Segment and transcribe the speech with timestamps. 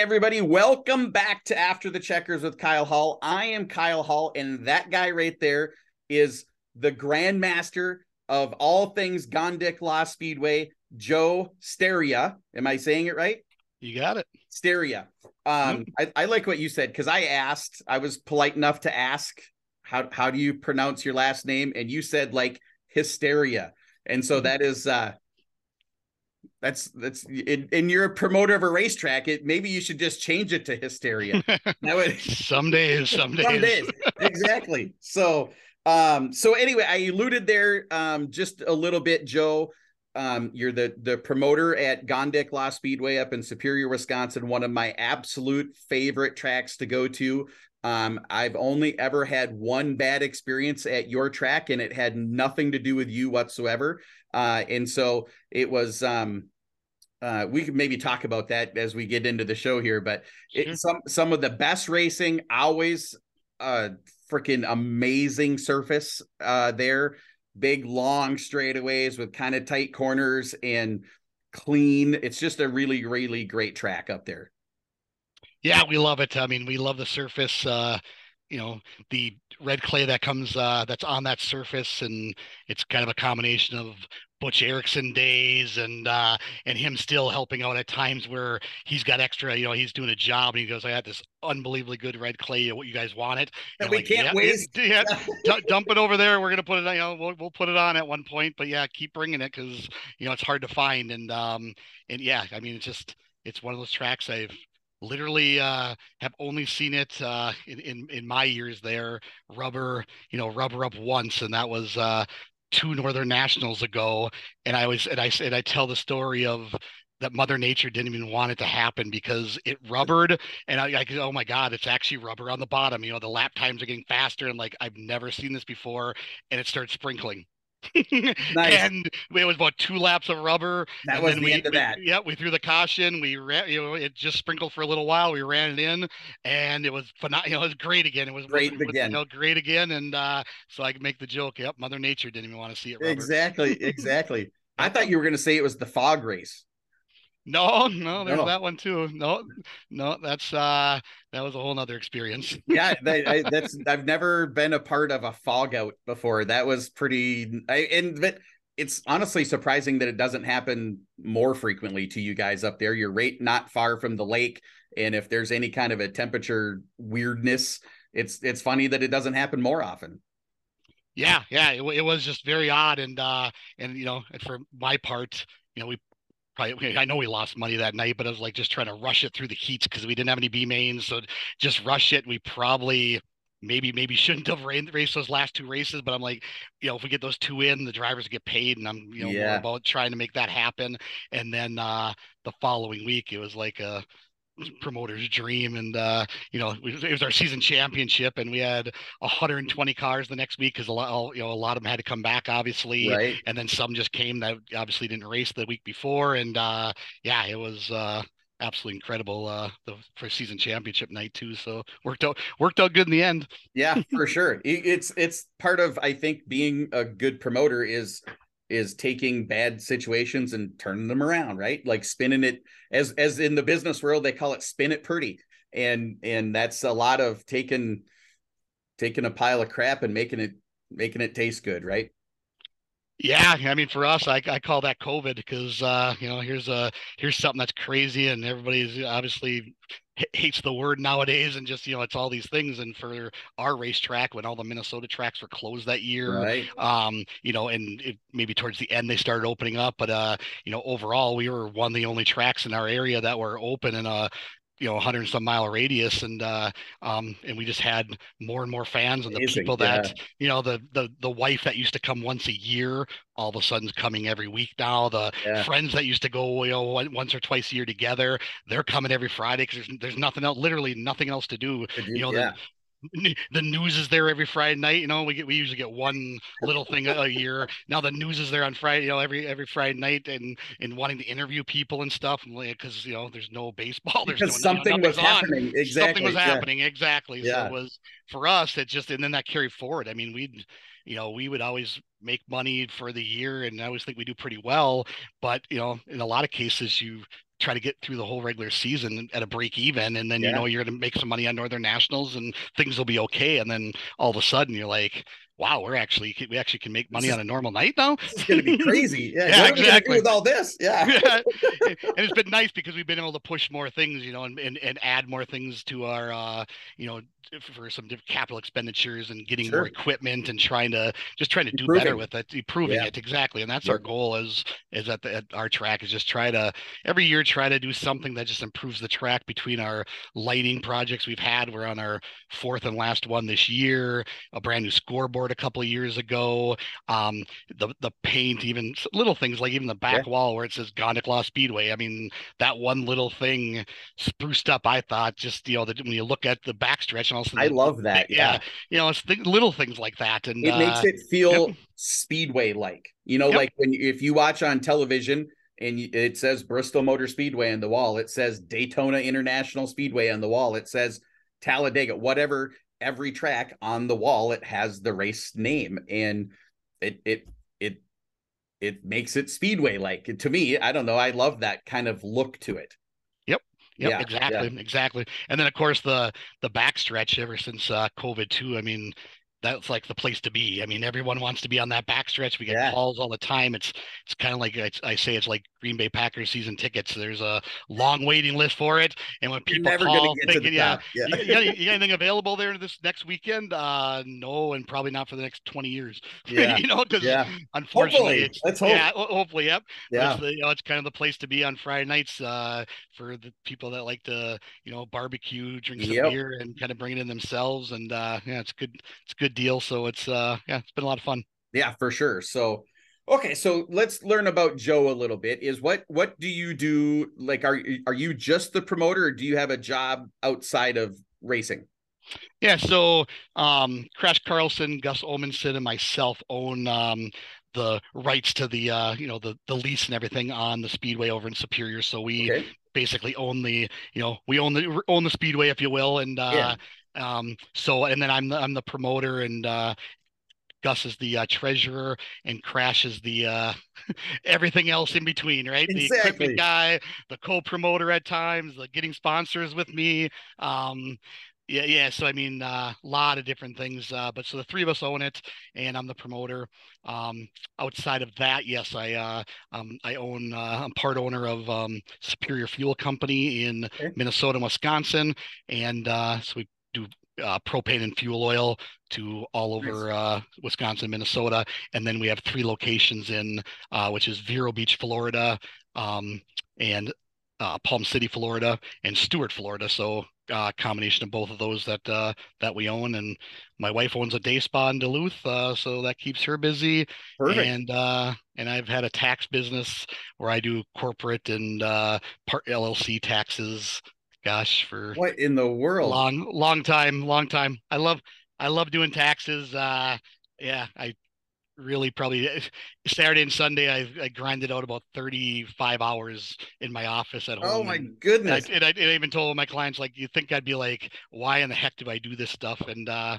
[0.00, 0.40] everybody.
[0.40, 3.18] Welcome back to After the Checkers with Kyle Hall.
[3.20, 5.74] I am Kyle Hall, and that guy right there
[6.08, 12.36] is the grandmaster of all things Gondik Law Speedway, Joe Stariha.
[12.56, 13.44] Am I saying it right?
[13.80, 14.26] You got it.
[14.50, 15.06] Stariha.
[15.44, 18.96] Um, I, I like what you said because I asked, I was polite enough to
[18.96, 19.38] ask
[19.82, 21.74] how how do you pronounce your last name?
[21.76, 23.74] And you said like hysteria.
[24.06, 25.12] And so that is uh
[26.62, 29.28] that's that's and you're a promoter of a racetrack.
[29.28, 31.42] It maybe you should just change it to hysteria.
[31.82, 33.46] That would some days, some days.
[33.46, 33.90] some days.
[34.20, 34.94] exactly.
[35.00, 35.50] So
[35.86, 39.72] um so anyway, I alluded there um just a little bit, Joe.
[40.14, 44.70] Um, you're the the promoter at Gondik Law Speedway up in Superior, Wisconsin, one of
[44.70, 47.48] my absolute favorite tracks to go to.
[47.84, 52.72] Um, I've only ever had one bad experience at your track, and it had nothing
[52.72, 54.00] to do with you whatsoever.
[54.34, 56.02] Uh, and so it was.
[56.02, 56.49] Um,
[57.22, 60.24] uh, we could maybe talk about that as we get into the show here, but
[60.54, 63.14] it, some some of the best racing, always
[63.58, 63.90] uh
[64.30, 67.16] freaking amazing surface uh there,
[67.58, 71.04] big long straightaways with kind of tight corners and
[71.52, 72.14] clean.
[72.14, 74.50] It's just a really really great track up there.
[75.62, 76.36] Yeah, we love it.
[76.36, 77.66] I mean, we love the surface.
[77.66, 77.98] Uh,
[78.48, 82.34] you know, the red clay that comes uh, that's on that surface, and
[82.66, 83.94] it's kind of a combination of
[84.40, 89.20] Butch Erickson days and uh, and him still helping out at times where he's got
[89.20, 92.18] extra, you know, he's doing a job and he goes, I got this unbelievably good
[92.18, 93.50] red clay, what you guys want it.
[93.78, 94.70] And we like, can't yeah, waste.
[94.76, 95.04] Yeah,
[95.44, 96.40] d- dump it over there.
[96.40, 98.66] We're gonna put it, you know, we'll, we'll put it on at one point, but
[98.66, 99.88] yeah, keep bringing it because
[100.18, 101.74] you know it's hard to find and um
[102.08, 104.56] and yeah, I mean it's just it's one of those tracks I've
[105.02, 109.20] literally uh, have only seen it uh, in, in, in my years there
[109.56, 112.24] rubber you know rubber up once and that was uh,
[112.70, 114.30] two northern nationals ago
[114.64, 116.74] and i was and i said i tell the story of
[117.20, 121.06] that mother nature didn't even want it to happen because it rubbered and I, I
[121.18, 123.04] oh my god it's actually rubber on the bottom.
[123.04, 126.14] You know the lap times are getting faster and like i've never seen this before
[126.50, 127.44] and it starts sprinkling
[128.54, 128.74] nice.
[128.74, 130.86] and it was about two laps of rubber.
[131.06, 131.98] That was the we, end of we, that.
[132.02, 133.20] Yeah, we threw the caution.
[133.20, 135.32] We ran, you know, it just sprinkled for a little while.
[135.32, 136.08] We ran it in,
[136.44, 137.50] and it was phenomenal.
[137.50, 138.28] You know, it was great again.
[138.28, 139.10] It was great again.
[139.10, 139.90] You know, great again.
[139.92, 141.58] And uh, so I could make the joke.
[141.58, 143.00] Yep, Mother Nature didn't even want to see it.
[143.00, 143.10] Rubber.
[143.10, 144.50] Exactly, exactly.
[144.78, 146.64] I thought you were going to say it was the fog race.
[147.50, 148.46] No, no, there's no.
[148.46, 149.08] that one too.
[149.12, 149.42] No,
[149.90, 151.00] no, that's uh
[151.32, 152.56] that was a whole nother experience.
[152.66, 156.44] yeah, that, I, that's I've never been a part of a fog out before.
[156.44, 158.38] That was pretty I, and but
[158.76, 162.94] it's honestly surprising that it doesn't happen more frequently to you guys up there.
[162.94, 164.62] You're right not far from the lake.
[164.96, 167.80] And if there's any kind of a temperature weirdness,
[168.14, 170.20] it's it's funny that it doesn't happen more often.
[171.16, 174.96] Yeah, yeah, it, it was just very odd, and uh, and you know, for my
[174.98, 175.44] part,
[175.74, 175.98] you know, we
[176.56, 178.94] probably I know we lost money that night, but I was like just trying to
[178.94, 181.06] rush it through the heats because we didn't have any B mains.
[181.06, 181.20] So
[181.58, 182.26] just rush it.
[182.26, 183.20] We probably
[183.62, 186.44] maybe maybe shouldn't have raced those last two races, but I'm like,
[186.80, 189.24] you know, if we get those two in, the drivers get paid, and I'm you
[189.24, 189.48] know yeah.
[189.48, 190.96] more about trying to make that happen.
[191.32, 192.12] And then uh
[192.44, 194.04] the following week, it was like a
[194.80, 199.94] promoter's dream and uh you know it was our season championship and we had 120
[199.94, 202.02] cars the next week because a lot you know a lot of them had to
[202.02, 203.36] come back obviously right.
[203.46, 207.46] and then some just came that obviously didn't race the week before and uh yeah
[207.46, 208.22] it was uh
[208.60, 213.06] absolutely incredible uh the first season championship night too so worked out worked out good
[213.06, 217.40] in the end yeah for sure it's it's part of i think being a good
[217.40, 218.22] promoter is
[218.70, 221.84] is taking bad situations and turning them around, right?
[221.86, 225.40] Like spinning it as as in the business world they call it spin it pretty.
[225.72, 228.04] And and that's a lot of taking
[228.98, 230.52] taking a pile of crap and making it
[230.90, 232.10] making it taste good, right?
[233.22, 236.68] Yeah, I mean, for us, I, I call that COVID because uh, you know here's
[236.68, 239.74] a here's something that's crazy, and everybody's obviously
[240.32, 242.78] hates the word nowadays, and just you know it's all these things.
[242.78, 246.68] And for our racetrack, when all the Minnesota tracks were closed that year, right.
[246.78, 250.36] um, you know, and it, maybe towards the end they started opening up, but uh,
[250.64, 253.58] you know, overall we were one of the only tracks in our area that were
[253.60, 254.28] open, and uh,
[254.80, 256.70] you know 100 some mile radius and uh
[257.02, 258.06] um and we just had
[258.40, 260.24] more and more fans and the Amazing, people that yeah.
[260.38, 263.06] you know the the the wife that used to come once a year
[263.36, 265.62] all of a sudden's coming every week now the yeah.
[265.62, 266.82] friends that used to go you know
[267.12, 270.58] once or twice a year together they're coming every friday because there's, there's nothing else
[270.58, 272.52] literally nothing else to do, you know yeah.
[273.52, 275.00] The, news is there every Friday night.
[275.00, 277.68] You know, we get we usually get one little thing a year.
[277.88, 279.04] Now the news is there on Friday.
[279.04, 283.04] You know, every every Friday night, and and wanting to interview people and stuff, because
[283.06, 284.24] you know there's no baseball.
[284.26, 285.24] There's because no, something was on.
[285.24, 285.72] happening.
[285.74, 285.92] Exactly.
[285.92, 286.40] Something was yeah.
[286.40, 286.80] happening.
[286.80, 287.40] Exactly.
[287.40, 287.54] Yeah.
[287.54, 287.98] So it was
[288.30, 288.76] for us.
[288.76, 290.08] It just and then that carried forward.
[290.08, 290.64] I mean, we'd
[291.04, 294.24] you know we would always make money for the year, and I always think we
[294.24, 295.06] do pretty well.
[295.40, 297.22] But you know, in a lot of cases, you
[297.60, 300.48] try to get through the whole regular season at a break even, and then Yeah.
[300.48, 303.18] you know you're going to make some money on Northern Nationals, and things will be
[303.20, 303.58] okay.
[303.58, 305.24] And then all of a sudden you're like,
[305.58, 308.14] wow, we're actually we actually can make money is- on a normal night now.
[308.22, 309.32] it's going to be crazy.
[309.36, 310.16] Yeah, Yeah, what are we gonna do exactly.
[310.16, 310.76] with all this?
[310.80, 311.06] Yeah.
[311.06, 311.40] Yeah.
[311.86, 314.58] and it's been nice because we've been able to push more things, you know, and,
[314.58, 316.64] and, and add more things to our, uh,
[316.96, 317.20] you know,
[317.74, 319.80] for some different capital expenditures and getting Sure.
[319.80, 322.04] more equipment and trying to just trying to do Improving.
[322.04, 323.06] better with it, improving Yeah.
[323.06, 323.62] it exactly.
[323.62, 326.72] And that's our goal is is at, the, at our track is just try to
[327.04, 330.04] every year try to do something that just improves the track between our
[330.34, 331.72] lighting projects we've had.
[331.72, 334.24] We're on our fourth and last one this year.
[334.52, 336.76] A brand new scoreboard a couple of years ago.
[337.08, 337.42] Um,
[337.76, 341.26] the the paint, even little things like even the back wall where it says Gondik
[341.26, 341.92] Law Speedway.
[341.92, 343.84] I mean, that one little thing
[344.18, 344.86] spruced up.
[344.86, 347.54] I thought just you know that when you look at the backstretch and all of
[347.58, 348.30] I love that.
[348.30, 348.60] yeah, Yeah.
[348.90, 352.72] you know, it's th- little things like that, and It makes uh, it feel speedway
[352.72, 353.08] like.
[353.24, 353.56] You know, Yep.
[353.56, 355.48] like when if you watch on television
[355.80, 360.40] and it says Bristol Motor Speedway on the wall, it says Daytona International Speedway on
[360.40, 361.20] the wall, it says
[361.62, 366.50] Talladega, whatever, every track on the wall, it has the race name and
[367.00, 368.02] it it it
[368.80, 370.24] it makes it speedway like.
[370.40, 372.94] To me, I don't know, I love that kind of look to it.
[374.00, 375.24] Yep, Yeah, exactly, exactly.
[375.48, 376.32] And then of course the
[376.62, 378.78] the backstretch ever since uh COVID too.
[378.78, 379.12] I mean,
[379.62, 380.82] that's like the place to be.
[380.82, 382.58] I mean, everyone wants to be on that backstretch.
[382.58, 382.90] We get Yeah.
[382.92, 383.74] calls all the time.
[383.74, 383.92] It's
[384.24, 387.14] it's kind of like I, I say it's like Green Bay Packers season tickets.
[387.14, 390.98] There's a long waiting list for it, and when people call thinking, yeah.
[391.14, 391.26] Yeah.
[391.26, 393.72] you, got- you got, anything available there this next weekend?
[393.72, 396.20] Uh, no, and probably not for the next 20 years.
[396.46, 396.76] Yeah.
[396.78, 397.46] you know, because Yeah.
[397.74, 398.42] unfortunately, Hopefully.
[398.44, 398.88] it's Let's hope.
[398.90, 399.82] yeah, ho- hopefully, yep.
[400.10, 400.32] Yeah.
[400.32, 402.84] It's the, you know, it's kind of the place to be on Friday nights uh,
[403.16, 406.30] for the people that like to, you know, barbecue, drink some Yep.
[406.30, 407.92] beer, and kind of bring it in themselves.
[407.92, 408.90] And uh, yeah, it's good.
[409.24, 409.80] It's a good deal.
[409.80, 411.42] So it's uh, yeah, it's been a lot of fun.
[411.72, 412.40] Yeah, for sure.
[412.40, 412.84] So
[413.28, 415.62] okay, so let's learn about Joe a little bit.
[415.62, 417.30] Is what what do you do?
[417.36, 421.16] Like are are you just the promoter or do you have a job outside of
[421.42, 421.86] racing?
[422.60, 422.76] Yeah.
[422.76, 427.30] So um, Crash Carlson, Gus Omenson, and myself own um,
[427.74, 431.30] the rights to the uh, you know the the lease and everything on the speedway
[431.30, 432.02] over in Superior.
[432.02, 432.64] So we Okay.
[432.92, 436.38] basically own the you know we own the own the speedway if you will and
[436.40, 436.74] uh
[437.16, 439.94] um so and then i'm the i'm the promoter and uh
[440.82, 443.72] gus is the uh, treasurer and crash is the uh
[444.44, 446.10] everything else in between right Exactly.
[446.10, 450.28] the equipment guy the co-promoter at times the getting sponsors with me
[450.58, 451.18] um
[451.68, 454.64] yeah yeah so i mean a uh, lot of different things uh but so the
[454.64, 455.40] three of us own it
[455.74, 456.66] and i'm the promoter
[457.04, 457.46] um
[457.78, 459.42] outside of that yes i uh
[459.72, 464.10] um i own uh, i'm part owner of um superior fuel company in Okay.
[464.16, 465.34] minnesota and wisconsin
[465.68, 467.06] and uh so we do
[467.42, 468.78] uh, propane and fuel oil
[469.10, 471.64] to all over uh, Wisconsin, Minnesota,
[471.94, 473.62] and then we have three locations in,
[473.92, 475.58] uh, which is Vero Beach, Florida,
[475.94, 476.40] um,
[476.78, 477.12] and
[477.60, 479.88] uh, Palm City, Florida, and Stuart, Florida.
[479.88, 483.36] So uh, combination of both of those that uh, that we own, and
[483.78, 487.06] my wife owns a day spa in Duluth, uh, so that keeps her busy.
[487.38, 487.66] Perfect.
[487.66, 490.06] And uh, and I've had a tax business
[490.38, 494.00] where I do corporate and uh, part LLC taxes.
[494.44, 496.10] Gosh, for what in the world?
[496.10, 497.78] long long time long time.
[497.90, 498.20] I love
[498.58, 499.74] i love doing taxes.
[499.74, 500.18] Uh
[500.60, 501.14] yeah i
[501.76, 502.48] really probably
[503.06, 507.66] saturday and sunday i, I grinded out about 35 hours in my office at home
[507.66, 508.68] oh my and I, goodness.
[508.70, 511.58] and, I, and I even told my clients like you think i'd be like why
[511.58, 512.80] in the heck do i do this stuff?
[512.86, 513.38] And uh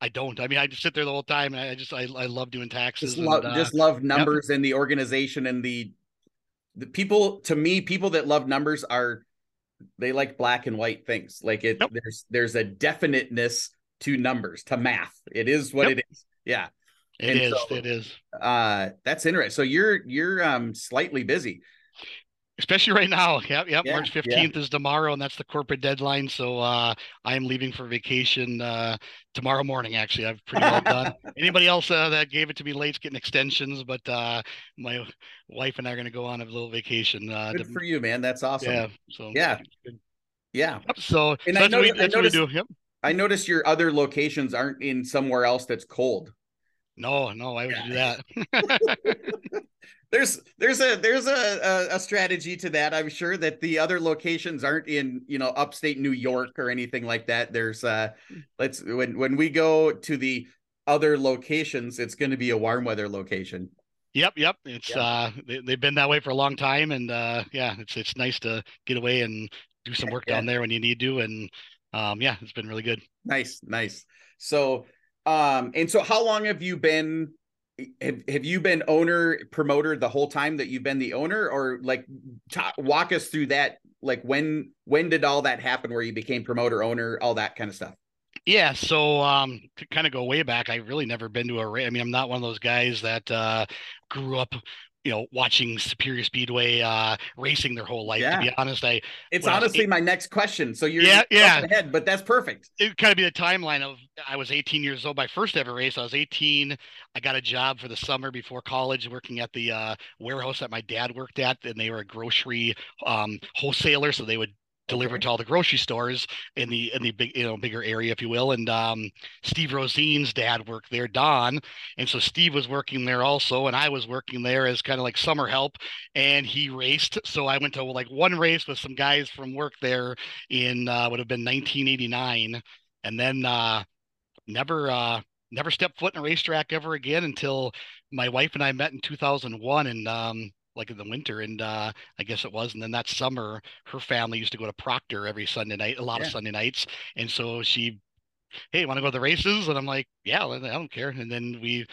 [0.00, 0.38] i don't.
[0.40, 2.50] I mean i just sit there the whole time and i just i, I love
[2.50, 5.92] doing taxes just and, love uh, just love numbers and the organization and the
[6.74, 9.24] the people to me people that love numbers are
[9.98, 11.40] they like black and white things.
[11.42, 13.70] Like it there's there's a definiteness
[14.00, 15.14] to numbers to math.
[15.32, 15.98] It is what Yep.
[15.98, 16.24] it is.
[16.44, 16.68] Yeah.
[17.20, 18.12] It and is so- it is.
[18.40, 19.54] uh that's interesting.
[19.54, 21.62] So you're you're um slightly busy
[22.58, 23.40] especially right now.
[23.40, 23.84] Yep, yep.
[23.84, 24.22] Yeah, March yeah.
[24.22, 26.28] 15th is tomorrow, and that's the corporate deadline.
[26.28, 28.96] So uh, I am leaving for vacation uh,
[29.34, 29.96] tomorrow morning.
[29.96, 31.14] Actually, I've pretty well done.
[31.38, 34.42] Anybody else uh, that gave it to me late's getting extensions, but uh,
[34.76, 35.06] my
[35.48, 37.30] wife and I are going to go on a little vacation.
[37.30, 38.86] Uh, good to- for you man that's awesome yeah.
[39.10, 39.58] So Yeah.
[40.52, 42.48] yeah Yep, So, And so I that's, what we, noticed- I that's what we do.
[42.50, 42.66] Yep.
[43.04, 46.32] i noticed your other locations aren't in somewhere else that's cold
[46.98, 47.52] No, no.
[47.52, 49.62] Why would you do that?
[50.10, 51.30] there's there's a there's a,
[51.90, 55.48] a a strategy to that i'm sure that the other locations aren't in you know
[55.48, 58.08] upstate new york or anything like that there's uh
[58.58, 60.46] let's when when we go to the
[60.86, 63.68] other locations it's going to be a warm weather location
[64.14, 64.56] Yep, yep.
[64.64, 65.00] It's Yeah.
[65.02, 68.16] uh they, they've been that way for a long time and uh yeah, it's it's
[68.16, 69.48] nice to get away and
[69.84, 70.36] do some work yeah.
[70.36, 71.50] down there when you need to and
[71.92, 73.00] um yeah, it's been really good.
[73.26, 74.06] nice nice
[74.38, 74.86] so
[75.26, 77.32] um and so how long have you been
[78.00, 81.78] have, have you been owner promoter the whole time that you've been the owner or
[81.82, 82.04] like
[82.50, 86.44] talk, walk us through that like when when did all that happen where you became
[86.44, 87.94] promoter owner all that kind of stuff
[88.46, 91.66] yeah, so um, to kind of go way back, I really never been to a
[91.66, 91.86] race.
[91.86, 93.66] I mean, I'm not one of those guys that uh,
[94.10, 94.54] grew up
[95.08, 98.20] you know, watching Superior Speedway uh, racing their whole life.
[98.20, 98.36] Yeah.
[98.36, 99.00] To be honest, I
[99.32, 100.74] it's honestly was, my next question.
[100.74, 102.68] So you're yeah, yeah, ahead, but that's perfect.
[102.78, 103.96] It kind of be the timeline of
[104.28, 105.16] I was 18 years old.
[105.16, 106.76] My first ever race, I was 18.
[107.14, 110.70] I got a job for the summer before college, working at the uh, warehouse that
[110.70, 112.74] my dad worked at, and they were a grocery
[113.06, 114.52] um, wholesaler, so they would
[114.88, 116.26] delivered to all the grocery stores
[116.56, 119.08] in the in the big you know bigger area if you will and um,
[119.42, 121.58] steve rosine's dad worked there don
[121.98, 125.04] and so steve was working there also and i was working there as kind of
[125.04, 125.76] like summer help
[126.14, 129.74] and he raced so i went to like one race with some guys from work
[129.80, 130.16] there
[130.50, 132.60] in uh, would have been 1989
[133.04, 133.82] and then uh,
[134.46, 137.72] never uh, never stepped foot in a racetrack ever again until
[138.12, 141.92] my wife and i met in 2001 and um, like in the winter and uh
[142.18, 145.26] i guess it was and then that summer her family used to go to proctor
[145.26, 146.26] every sunday night a lot yeah.
[146.26, 147.98] of sunday nights and so she
[148.72, 151.30] hey want to go to the races and i'm like yeah i don't care and
[151.30, 151.86] then we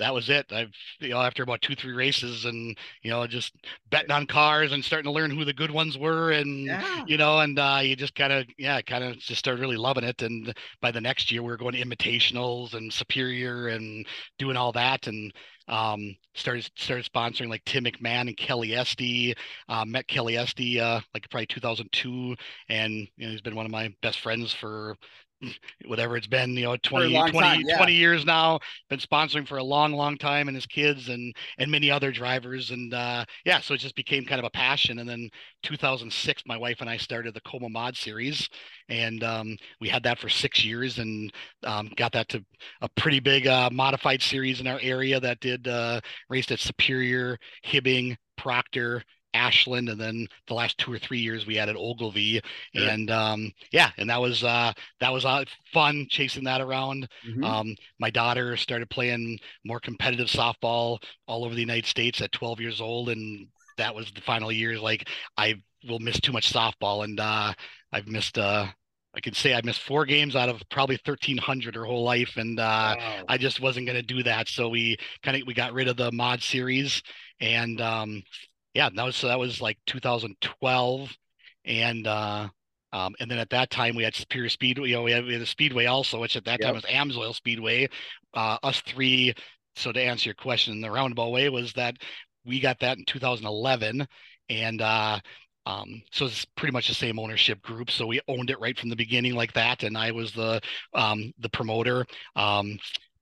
[0.00, 0.52] that was it.
[0.52, 3.54] I've you know after about two three races and you know just
[3.90, 7.04] betting on cars and starting to learn who the good ones were and yeah.
[7.06, 10.04] you know and uh, you just kind of yeah kind of just started really loving
[10.04, 14.06] it and by the next year we are going to invitationals and superior and
[14.38, 15.32] doing all that and
[15.70, 19.34] um, started started sponsoring like Tim McMahon and Kelly Esty.
[19.68, 22.36] Uh, met Kelly Esty uh, like probably 2002,
[22.68, 24.96] and you know, he's been one of my best friends for
[25.86, 27.76] whatever it's been, you know, 20, 20, time, yeah.
[27.76, 31.70] 20 years now, been sponsoring for a long, long time and his kids and, and
[31.70, 32.70] many other drivers.
[32.70, 34.98] And, uh, yeah, so it just became kind of a passion.
[34.98, 35.30] And then
[35.62, 38.48] 2006, my wife and I started the Coma mod series
[38.88, 41.32] and, um, we had that for six years and,
[41.64, 42.44] um, got that to
[42.80, 47.38] a pretty big, uh, modified series in our area that did, uh, raced at Superior,
[47.64, 49.02] Hibbing, Proctor,
[49.34, 52.40] Ashland, and then the last two or three years we added Ogilvie,
[52.74, 52.88] sure.
[52.88, 57.08] and um, yeah, and that was uh, that was uh, fun chasing that around.
[57.26, 57.44] Mm-hmm.
[57.44, 62.60] Um, my daughter started playing more competitive softball all over the United States at 12
[62.60, 63.46] years old, and
[63.76, 64.80] that was the final years.
[64.80, 65.54] Like I
[65.88, 67.52] will miss too much softball, and uh,
[67.92, 68.66] I've missed uh,
[69.14, 72.36] I can say I missed four games out of probably 1300 her whole life.
[72.36, 73.24] And uh, wow.
[73.28, 74.48] I just wasn't going to do that.
[74.48, 77.02] So we kind of, we got rid of the mod series
[77.40, 78.22] and um,
[78.74, 81.16] yeah, that was so that was like 2012,
[81.64, 82.48] and uh,
[82.92, 84.88] um, and then at that time we had Superior Speedway.
[84.88, 86.66] You know, we had, we had a Speedway also, which at that yep.
[86.66, 87.88] time was Amsoil Speedway.
[88.34, 89.34] Uh, us three.
[89.76, 91.96] So to answer your question in the roundabout way was that
[92.44, 94.06] we got that in 2011,
[94.48, 95.20] and uh,
[95.66, 97.90] um, so it's pretty much the same ownership group.
[97.90, 100.60] So we owned it right from the beginning like that, and I was the
[100.94, 102.06] um, the promoter.
[102.36, 102.78] Um,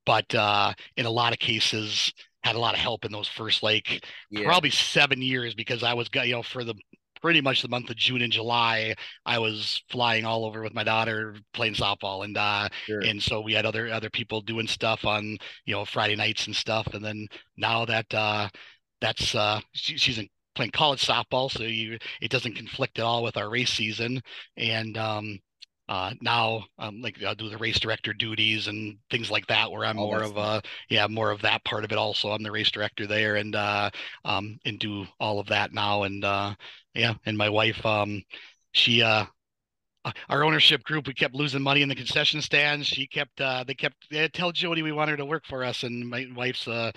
[0.07, 2.13] but uh, in a lot of cases,
[2.49, 4.45] had a lot of help in those first like yeah.
[4.45, 6.75] probably seven years because I was you know for the
[7.21, 8.95] pretty much the month of June and July,
[9.27, 13.01] I was flying all over with my daughter playing softball, and uh, sure.
[13.01, 15.37] and so we had other other people doing stuff on
[15.67, 17.27] you know Friday nights and stuff, and then
[17.57, 18.49] now that uh,
[19.01, 23.23] that's uh, she, she's in playing college softball, so you it doesn't conflict at all
[23.23, 24.21] with our race season,
[24.57, 25.39] and um,
[25.89, 29.85] uh, now um, like I'll do the race director duties and things like that where
[29.85, 32.31] I'm oh, more of a yeah more of that part of it also.
[32.31, 33.91] I'm the race director there and uh,
[34.25, 36.03] um, and do all of that now.
[36.03, 36.55] And uh,
[36.95, 38.23] yeah and my wife um,
[38.73, 39.25] she uh,
[40.05, 42.87] uh our ownership group we kept losing money in the concession stands.
[42.87, 45.85] She kept uh, they kept they tell Jody we want her to work for us.
[45.85, 46.93] And my wife's uh,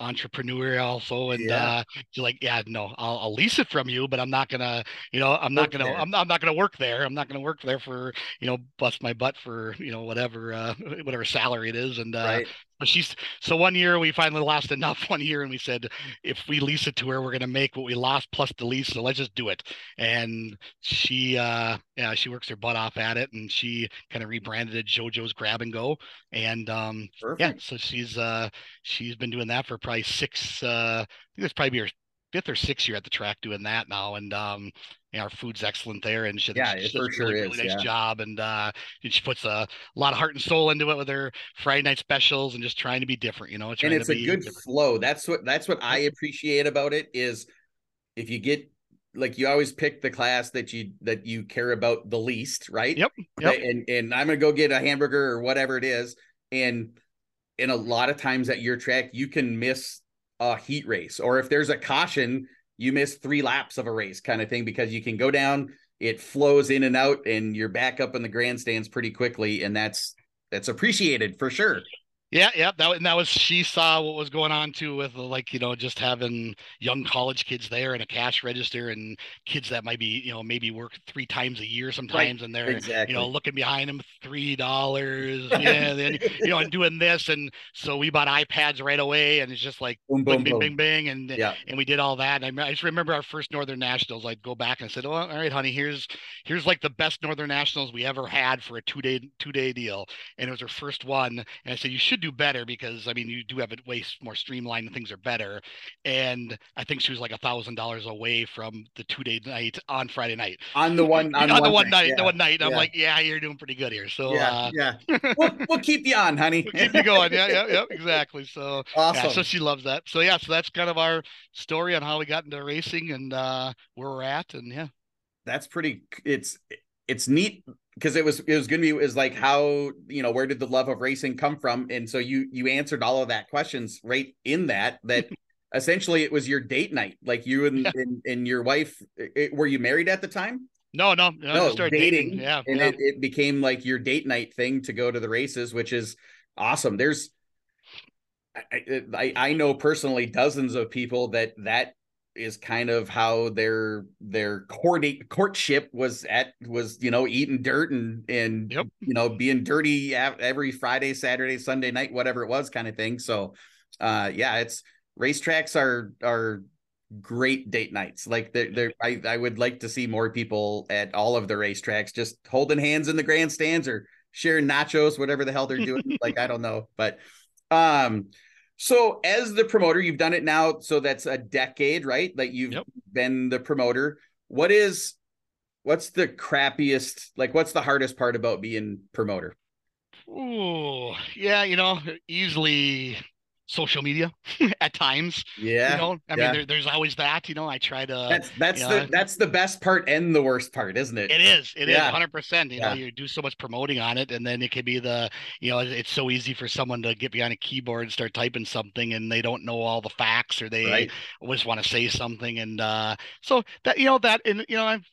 [0.00, 1.78] entrepreneur also and yeah.
[1.78, 4.84] uh you're like yeah no I'll, I'll lease it from you but i'm not gonna
[5.12, 7.62] you know i'm not gonna I'm, I'm not gonna work there i'm not gonna work
[7.62, 11.76] there for you know bust my butt for you know whatever uh whatever salary it
[11.76, 12.46] is and uh right.
[12.78, 15.88] But she's so one year we finally lost enough one year and we said
[16.22, 18.88] if we lease it to her we're gonna make what we lost plus the lease
[18.88, 19.62] so let's just do it
[19.98, 24.28] and she uh yeah she works her butt off at it and she kind of
[24.28, 25.96] rebranded it JoJo's Grab and Go
[26.32, 27.40] and um Perfect.
[27.40, 28.48] yeah so she's uh
[28.82, 31.88] she's been doing that for probably six uh I think it's probably her
[32.36, 34.70] fifth or sixth year at the track doing that now and um
[35.12, 37.68] you know, our food's excellent there, and she, yeah, she does sure really, is, really
[37.68, 37.84] nice yeah.
[37.84, 38.70] job, and uh,
[39.02, 41.80] and she puts a, a, lot of heart and soul into it with her Friday
[41.80, 43.70] night specials, and just trying to be different, you know.
[43.70, 44.58] And it's a good different.
[44.58, 44.98] flow.
[44.98, 47.46] That's what that's what I appreciate about it is
[48.14, 48.70] if you get
[49.14, 52.96] like you always pick the class that you that you care about the least, right?
[52.96, 53.12] Yep.
[53.40, 53.58] Yep.
[53.62, 56.16] And and I'm gonna go get a hamburger or whatever it is,
[56.52, 56.98] and
[57.56, 60.02] in a lot of times at your track you can miss
[60.40, 64.20] a heat race, or if there's a caution you miss three laps of a race
[64.20, 67.68] kind of thing because you can go down, it flows in and out, and you're
[67.68, 70.14] back up in the grandstands pretty quickly, and that's
[70.50, 71.80] that's appreciated for sure.
[72.32, 75.52] Yeah, yeah, that and that was she saw what was going on too with like
[75.52, 79.84] you know just having young college kids there and a cash register and kids that
[79.84, 82.42] might be you know maybe work three times a year sometimes right.
[82.42, 83.14] and they're exactly.
[83.14, 87.48] you know looking behind them three dollars yeah then you know and doing this and
[87.74, 90.58] so we bought iPads right away and it's just like boom, boom, bing, boom.
[90.58, 91.54] bing bing and yeah.
[91.68, 94.42] and we did all that and I, I just remember our first Northern Nationals I'd
[94.42, 96.08] go back and I said oh all right honey here's
[96.44, 99.72] here's like the best Northern Nationals we ever had for a two day two day
[99.72, 100.06] deal
[100.38, 103.12] and it was our first one and I said you should do better because I
[103.12, 105.60] mean you do have it way more streamlined and things are better.
[106.04, 109.78] And I think she was like a thousand dollars away from the two day night
[109.88, 110.58] on Friday night.
[110.74, 112.16] On the one on, on the one night, night yeah.
[112.16, 112.62] the one night.
[112.62, 114.08] I'm like, yeah, you're doing pretty good here.
[114.08, 114.94] So yeah, uh, yeah.
[115.36, 116.66] We'll, we'll, keep you on, honey.
[116.72, 117.32] we'll keep you going.
[117.32, 118.44] Yeah, yeah, yeah, exactly.
[118.44, 119.24] So awesome.
[119.24, 120.04] Yeah, so she loves that.
[120.06, 123.32] So yeah, so that's kind of our story on how we got into racing and
[123.32, 124.54] uh where we're at.
[124.54, 124.88] And yeah.
[125.44, 126.58] That's pretty it's
[127.08, 130.30] it's neat because it was it was gonna be it was like how you know
[130.30, 131.88] where did the love of racing come from?
[131.90, 135.28] And so you you answered all of that questions right in that that
[135.74, 137.18] essentially it was your date night.
[137.24, 137.90] Like you and yeah.
[137.94, 140.68] and, and, your wife it, were you married at the time?
[140.92, 142.88] No no no, no dating, dating, yeah and yeah.
[142.88, 146.16] It, it became like your date night thing to go to the races which is
[146.56, 146.96] awesome.
[146.96, 147.30] There's
[148.72, 151.94] I, I, I know personally dozens of people that that
[152.36, 157.90] is kind of how their their court courtship was at was you know eating dirt
[157.90, 158.86] and and yep.
[159.00, 163.18] you know being dirty every Friday, Saturday, Sunday night, whatever it was, kind of thing.
[163.18, 163.54] So,
[164.00, 164.82] uh, yeah, it's
[165.18, 166.62] racetracks are are
[167.20, 168.26] great date nights.
[168.26, 171.54] Like they're, they're I I would like to see more people at all of the
[171.54, 176.18] racetracks just holding hands in the grandstands or sharing nachos, whatever the hell they're doing.
[176.22, 177.18] like I don't know, but
[177.70, 178.26] um
[178.76, 180.78] so as the promoter, you've done it now.
[180.80, 182.36] So that's a decade, right?
[182.36, 182.84] That you've yep.
[183.12, 184.18] been the promoter.
[184.48, 185.14] What is
[185.82, 189.56] what's the crappiest, like what's the hardest part about being promoter?
[190.28, 193.16] Oh, yeah, you know, easily
[193.66, 194.32] social media
[194.80, 195.44] at times.
[195.58, 195.92] Yeah.
[195.92, 196.36] You know, I yeah.
[196.36, 199.36] mean, there, there's always that, you know, I try to, that's, that's the, know, that's
[199.36, 201.30] the best part and the worst part, isn't it?
[201.30, 202.06] It is, It yeah.
[202.06, 202.70] is hundred percent.
[202.72, 202.90] You yeah.
[202.90, 205.70] know, you do so much promoting on it and then it can be the, you
[205.70, 209.12] know, it's so easy for someone to get behind a keyboard and start typing something
[209.12, 211.10] and they don't know all the facts or they right.
[211.40, 212.58] always want to say something.
[212.58, 215.06] And, uh, so that, you know, that, and, you know, I've,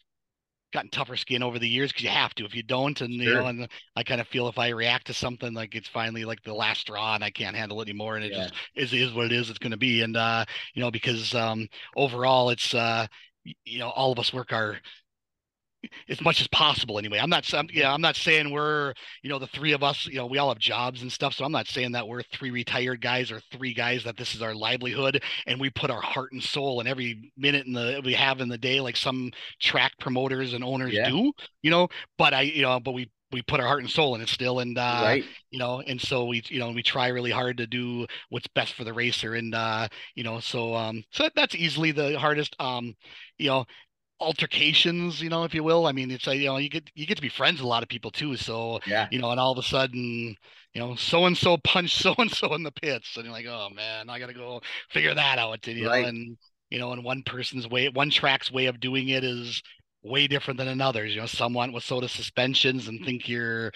[0.73, 3.23] gotten tougher skin over the years because you have to if you don't and sure.
[3.23, 6.25] you know and i kind of feel if i react to something like it's finally
[6.25, 8.43] like the last straw and i can't handle it anymore and it yeah.
[8.43, 11.33] just is, is what it is it's going to be and uh you know because
[11.35, 13.05] um overall it's uh
[13.65, 14.77] you know all of us work our
[16.09, 19.39] as much as possible anyway i'm not I'm, yeah i'm not saying we're you know
[19.39, 21.67] the three of us you know we all have jobs and stuff so i'm not
[21.67, 25.59] saying that we're three retired guys or three guys that this is our livelihood and
[25.59, 28.57] we put our heart and soul in every minute in the we have in the
[28.57, 31.09] day like some track promoters and owners yeah.
[31.09, 34.15] do you know but i you know but we we put our heart and soul
[34.15, 35.25] in it still and uh right.
[35.49, 38.75] you know and so we you know we try really hard to do what's best
[38.75, 42.95] for the racer and uh you know so um so that's easily the hardest um
[43.39, 43.65] you know
[44.23, 45.85] altercations, you know, if you will.
[45.87, 47.67] I mean, it's like you know, you get you get to be friends with a
[47.67, 48.35] lot of people too.
[48.37, 50.35] So yeah, you know, and all of a sudden,
[50.73, 53.45] you know, so and so punched so and so in the pits, and you're like,
[53.47, 55.65] oh man, I gotta go figure that out.
[55.67, 56.03] You right.
[56.03, 56.37] know, and
[56.69, 59.61] you know, and one person's way, one track's way of doing it is
[60.03, 61.15] way different than another's.
[61.15, 63.71] You know, someone WISSOTA suspensions and think you're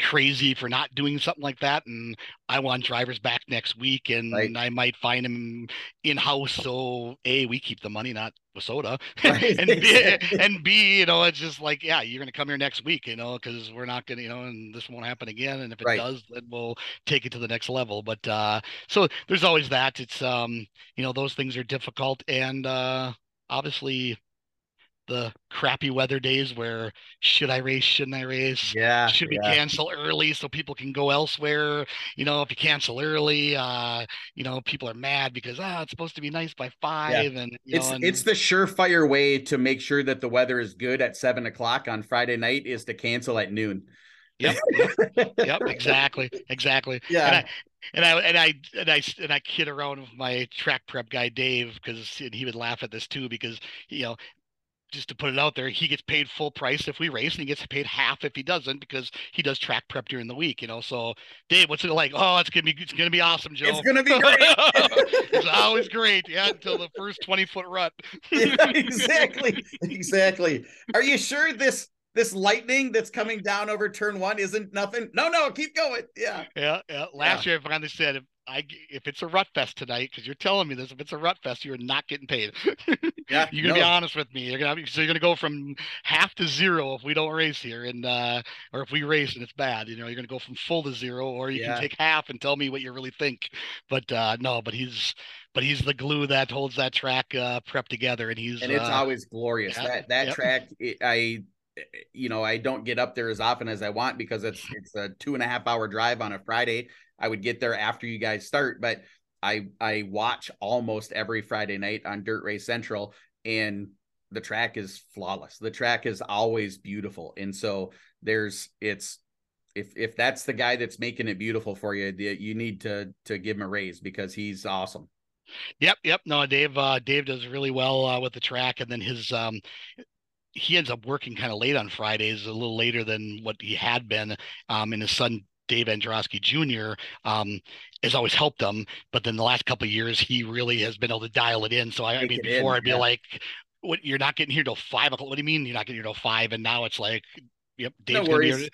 [0.00, 1.86] crazy for not doing something like that.
[1.86, 2.16] And
[2.48, 4.50] I want drivers back next week, and right.
[4.56, 5.66] I might find them
[6.04, 6.52] in house.
[6.52, 9.58] So a, we keep the money, not WISSOTA, right.
[9.58, 12.84] and b, and b, you know, it's just like, yeah, you're gonna come here next
[12.84, 15.60] week, you know, because we're not gonna, you know, and this won't happen again.
[15.60, 15.98] And if it right.
[15.98, 18.02] does, then we'll take it to the next level.
[18.02, 20.00] But uh, so there's always that.
[20.00, 23.12] It's um, you know, those things are difficult, and uh,
[23.50, 24.16] obviously
[25.08, 28.74] the crappy weather days where should I race, shouldn't I race?
[28.74, 29.06] Yeah.
[29.06, 29.54] Should we yeah.
[29.54, 31.86] cancel early so people can go elsewhere?
[32.16, 35.90] You know, if you cancel early, uh, you know, people are mad because ah, it's
[35.90, 37.32] supposed to be nice by five.
[37.32, 37.40] Yeah.
[37.40, 38.04] And it's know, and...
[38.04, 41.88] it's the surefire way to make sure that the weather is good at seven o'clock
[41.88, 43.84] on Friday night is to cancel at noon.
[44.38, 44.56] Yep.
[45.38, 45.62] yep.
[45.66, 46.30] Exactly.
[46.48, 47.00] Exactly.
[47.10, 47.44] Yeah.
[47.94, 50.82] And I, and I and I and I and I kid around with my track
[50.88, 54.16] prep guy Dave because he would laugh at this too because you know
[54.92, 57.40] just to put it out there, he gets paid full price if we race, and
[57.40, 60.62] he gets paid half if he doesn't because he does track prep during the week.
[60.62, 61.14] You know, so
[61.48, 62.12] Dave, what's it like?
[62.14, 63.66] Oh, it's gonna be it's gonna be awesome, Joe.
[63.68, 64.36] It's gonna be great.
[65.32, 67.92] it's always great, yeah, until the first twenty foot rut.
[68.30, 70.64] yeah, exactly, exactly.
[70.94, 75.10] Are you sure this this lightning that's coming down over turn one isn't nothing?
[75.14, 76.02] No, no, keep going.
[76.16, 77.06] Yeah, yeah, yeah.
[77.12, 77.52] Last yeah.
[77.52, 80.74] year, I finally said I if it's a rut fest tonight, because you're telling me
[80.74, 82.52] this, if it's a rut fest, you're not getting paid.
[83.28, 83.74] Yeah, you're gonna no.
[83.74, 84.42] be honest with me.
[84.50, 87.84] You're gonna so you're gonna go from half to zero if we don't race here,
[87.84, 89.88] and uh, or if we race and it's bad.
[89.88, 91.74] You know, you're gonna go from full to zero, or you Yeah.
[91.74, 93.50] can take half and tell me what you really think.
[93.90, 95.14] But uh, no, but he's
[95.54, 98.88] but he's the glue that holds that track uh, prep together, and he's and it's
[98.88, 99.76] uh, always glorious.
[99.76, 101.42] yeah, that that track, it, I,
[102.12, 104.94] you know, I don't get up there as often as I want because it's it's
[104.94, 106.88] a two and a half hour drive on a Friday.
[107.18, 109.02] I would get there after you guys start, but
[109.42, 113.88] I I watch almost every Friday night on Dirt Race Central, and
[114.30, 115.58] the track is flawless.
[115.58, 119.18] The track is always beautiful, and so there's it's.
[119.74, 123.36] If, if that's the guy that's making it beautiful for you, you need to to
[123.36, 125.10] give him a raise because he's awesome.
[125.80, 126.20] Yep, yep.
[126.24, 126.76] No, Dave.
[126.78, 129.60] Uh, Dave does really well uh, with the track, and then his um,
[130.56, 133.74] he ends up working kind of late on Fridays, a little later than what he
[133.74, 134.36] had been.
[134.68, 137.00] Um, and his son Dave Androsky Jr.
[137.24, 137.60] um
[138.02, 141.10] has always helped him, but then the last couple of years he really has been
[141.10, 141.90] able to dial it in.
[141.90, 143.20] So I, I mean, it in, before I'd be like,
[143.80, 144.04] "What?
[144.04, 145.28] You're not getting here till five o'clock?
[145.28, 146.52] What do you mean you're not getting here till five?
[146.52, 147.24] And now it's like,
[147.78, 148.56] "Yep, Dave's worries.
[148.56, 148.68] here."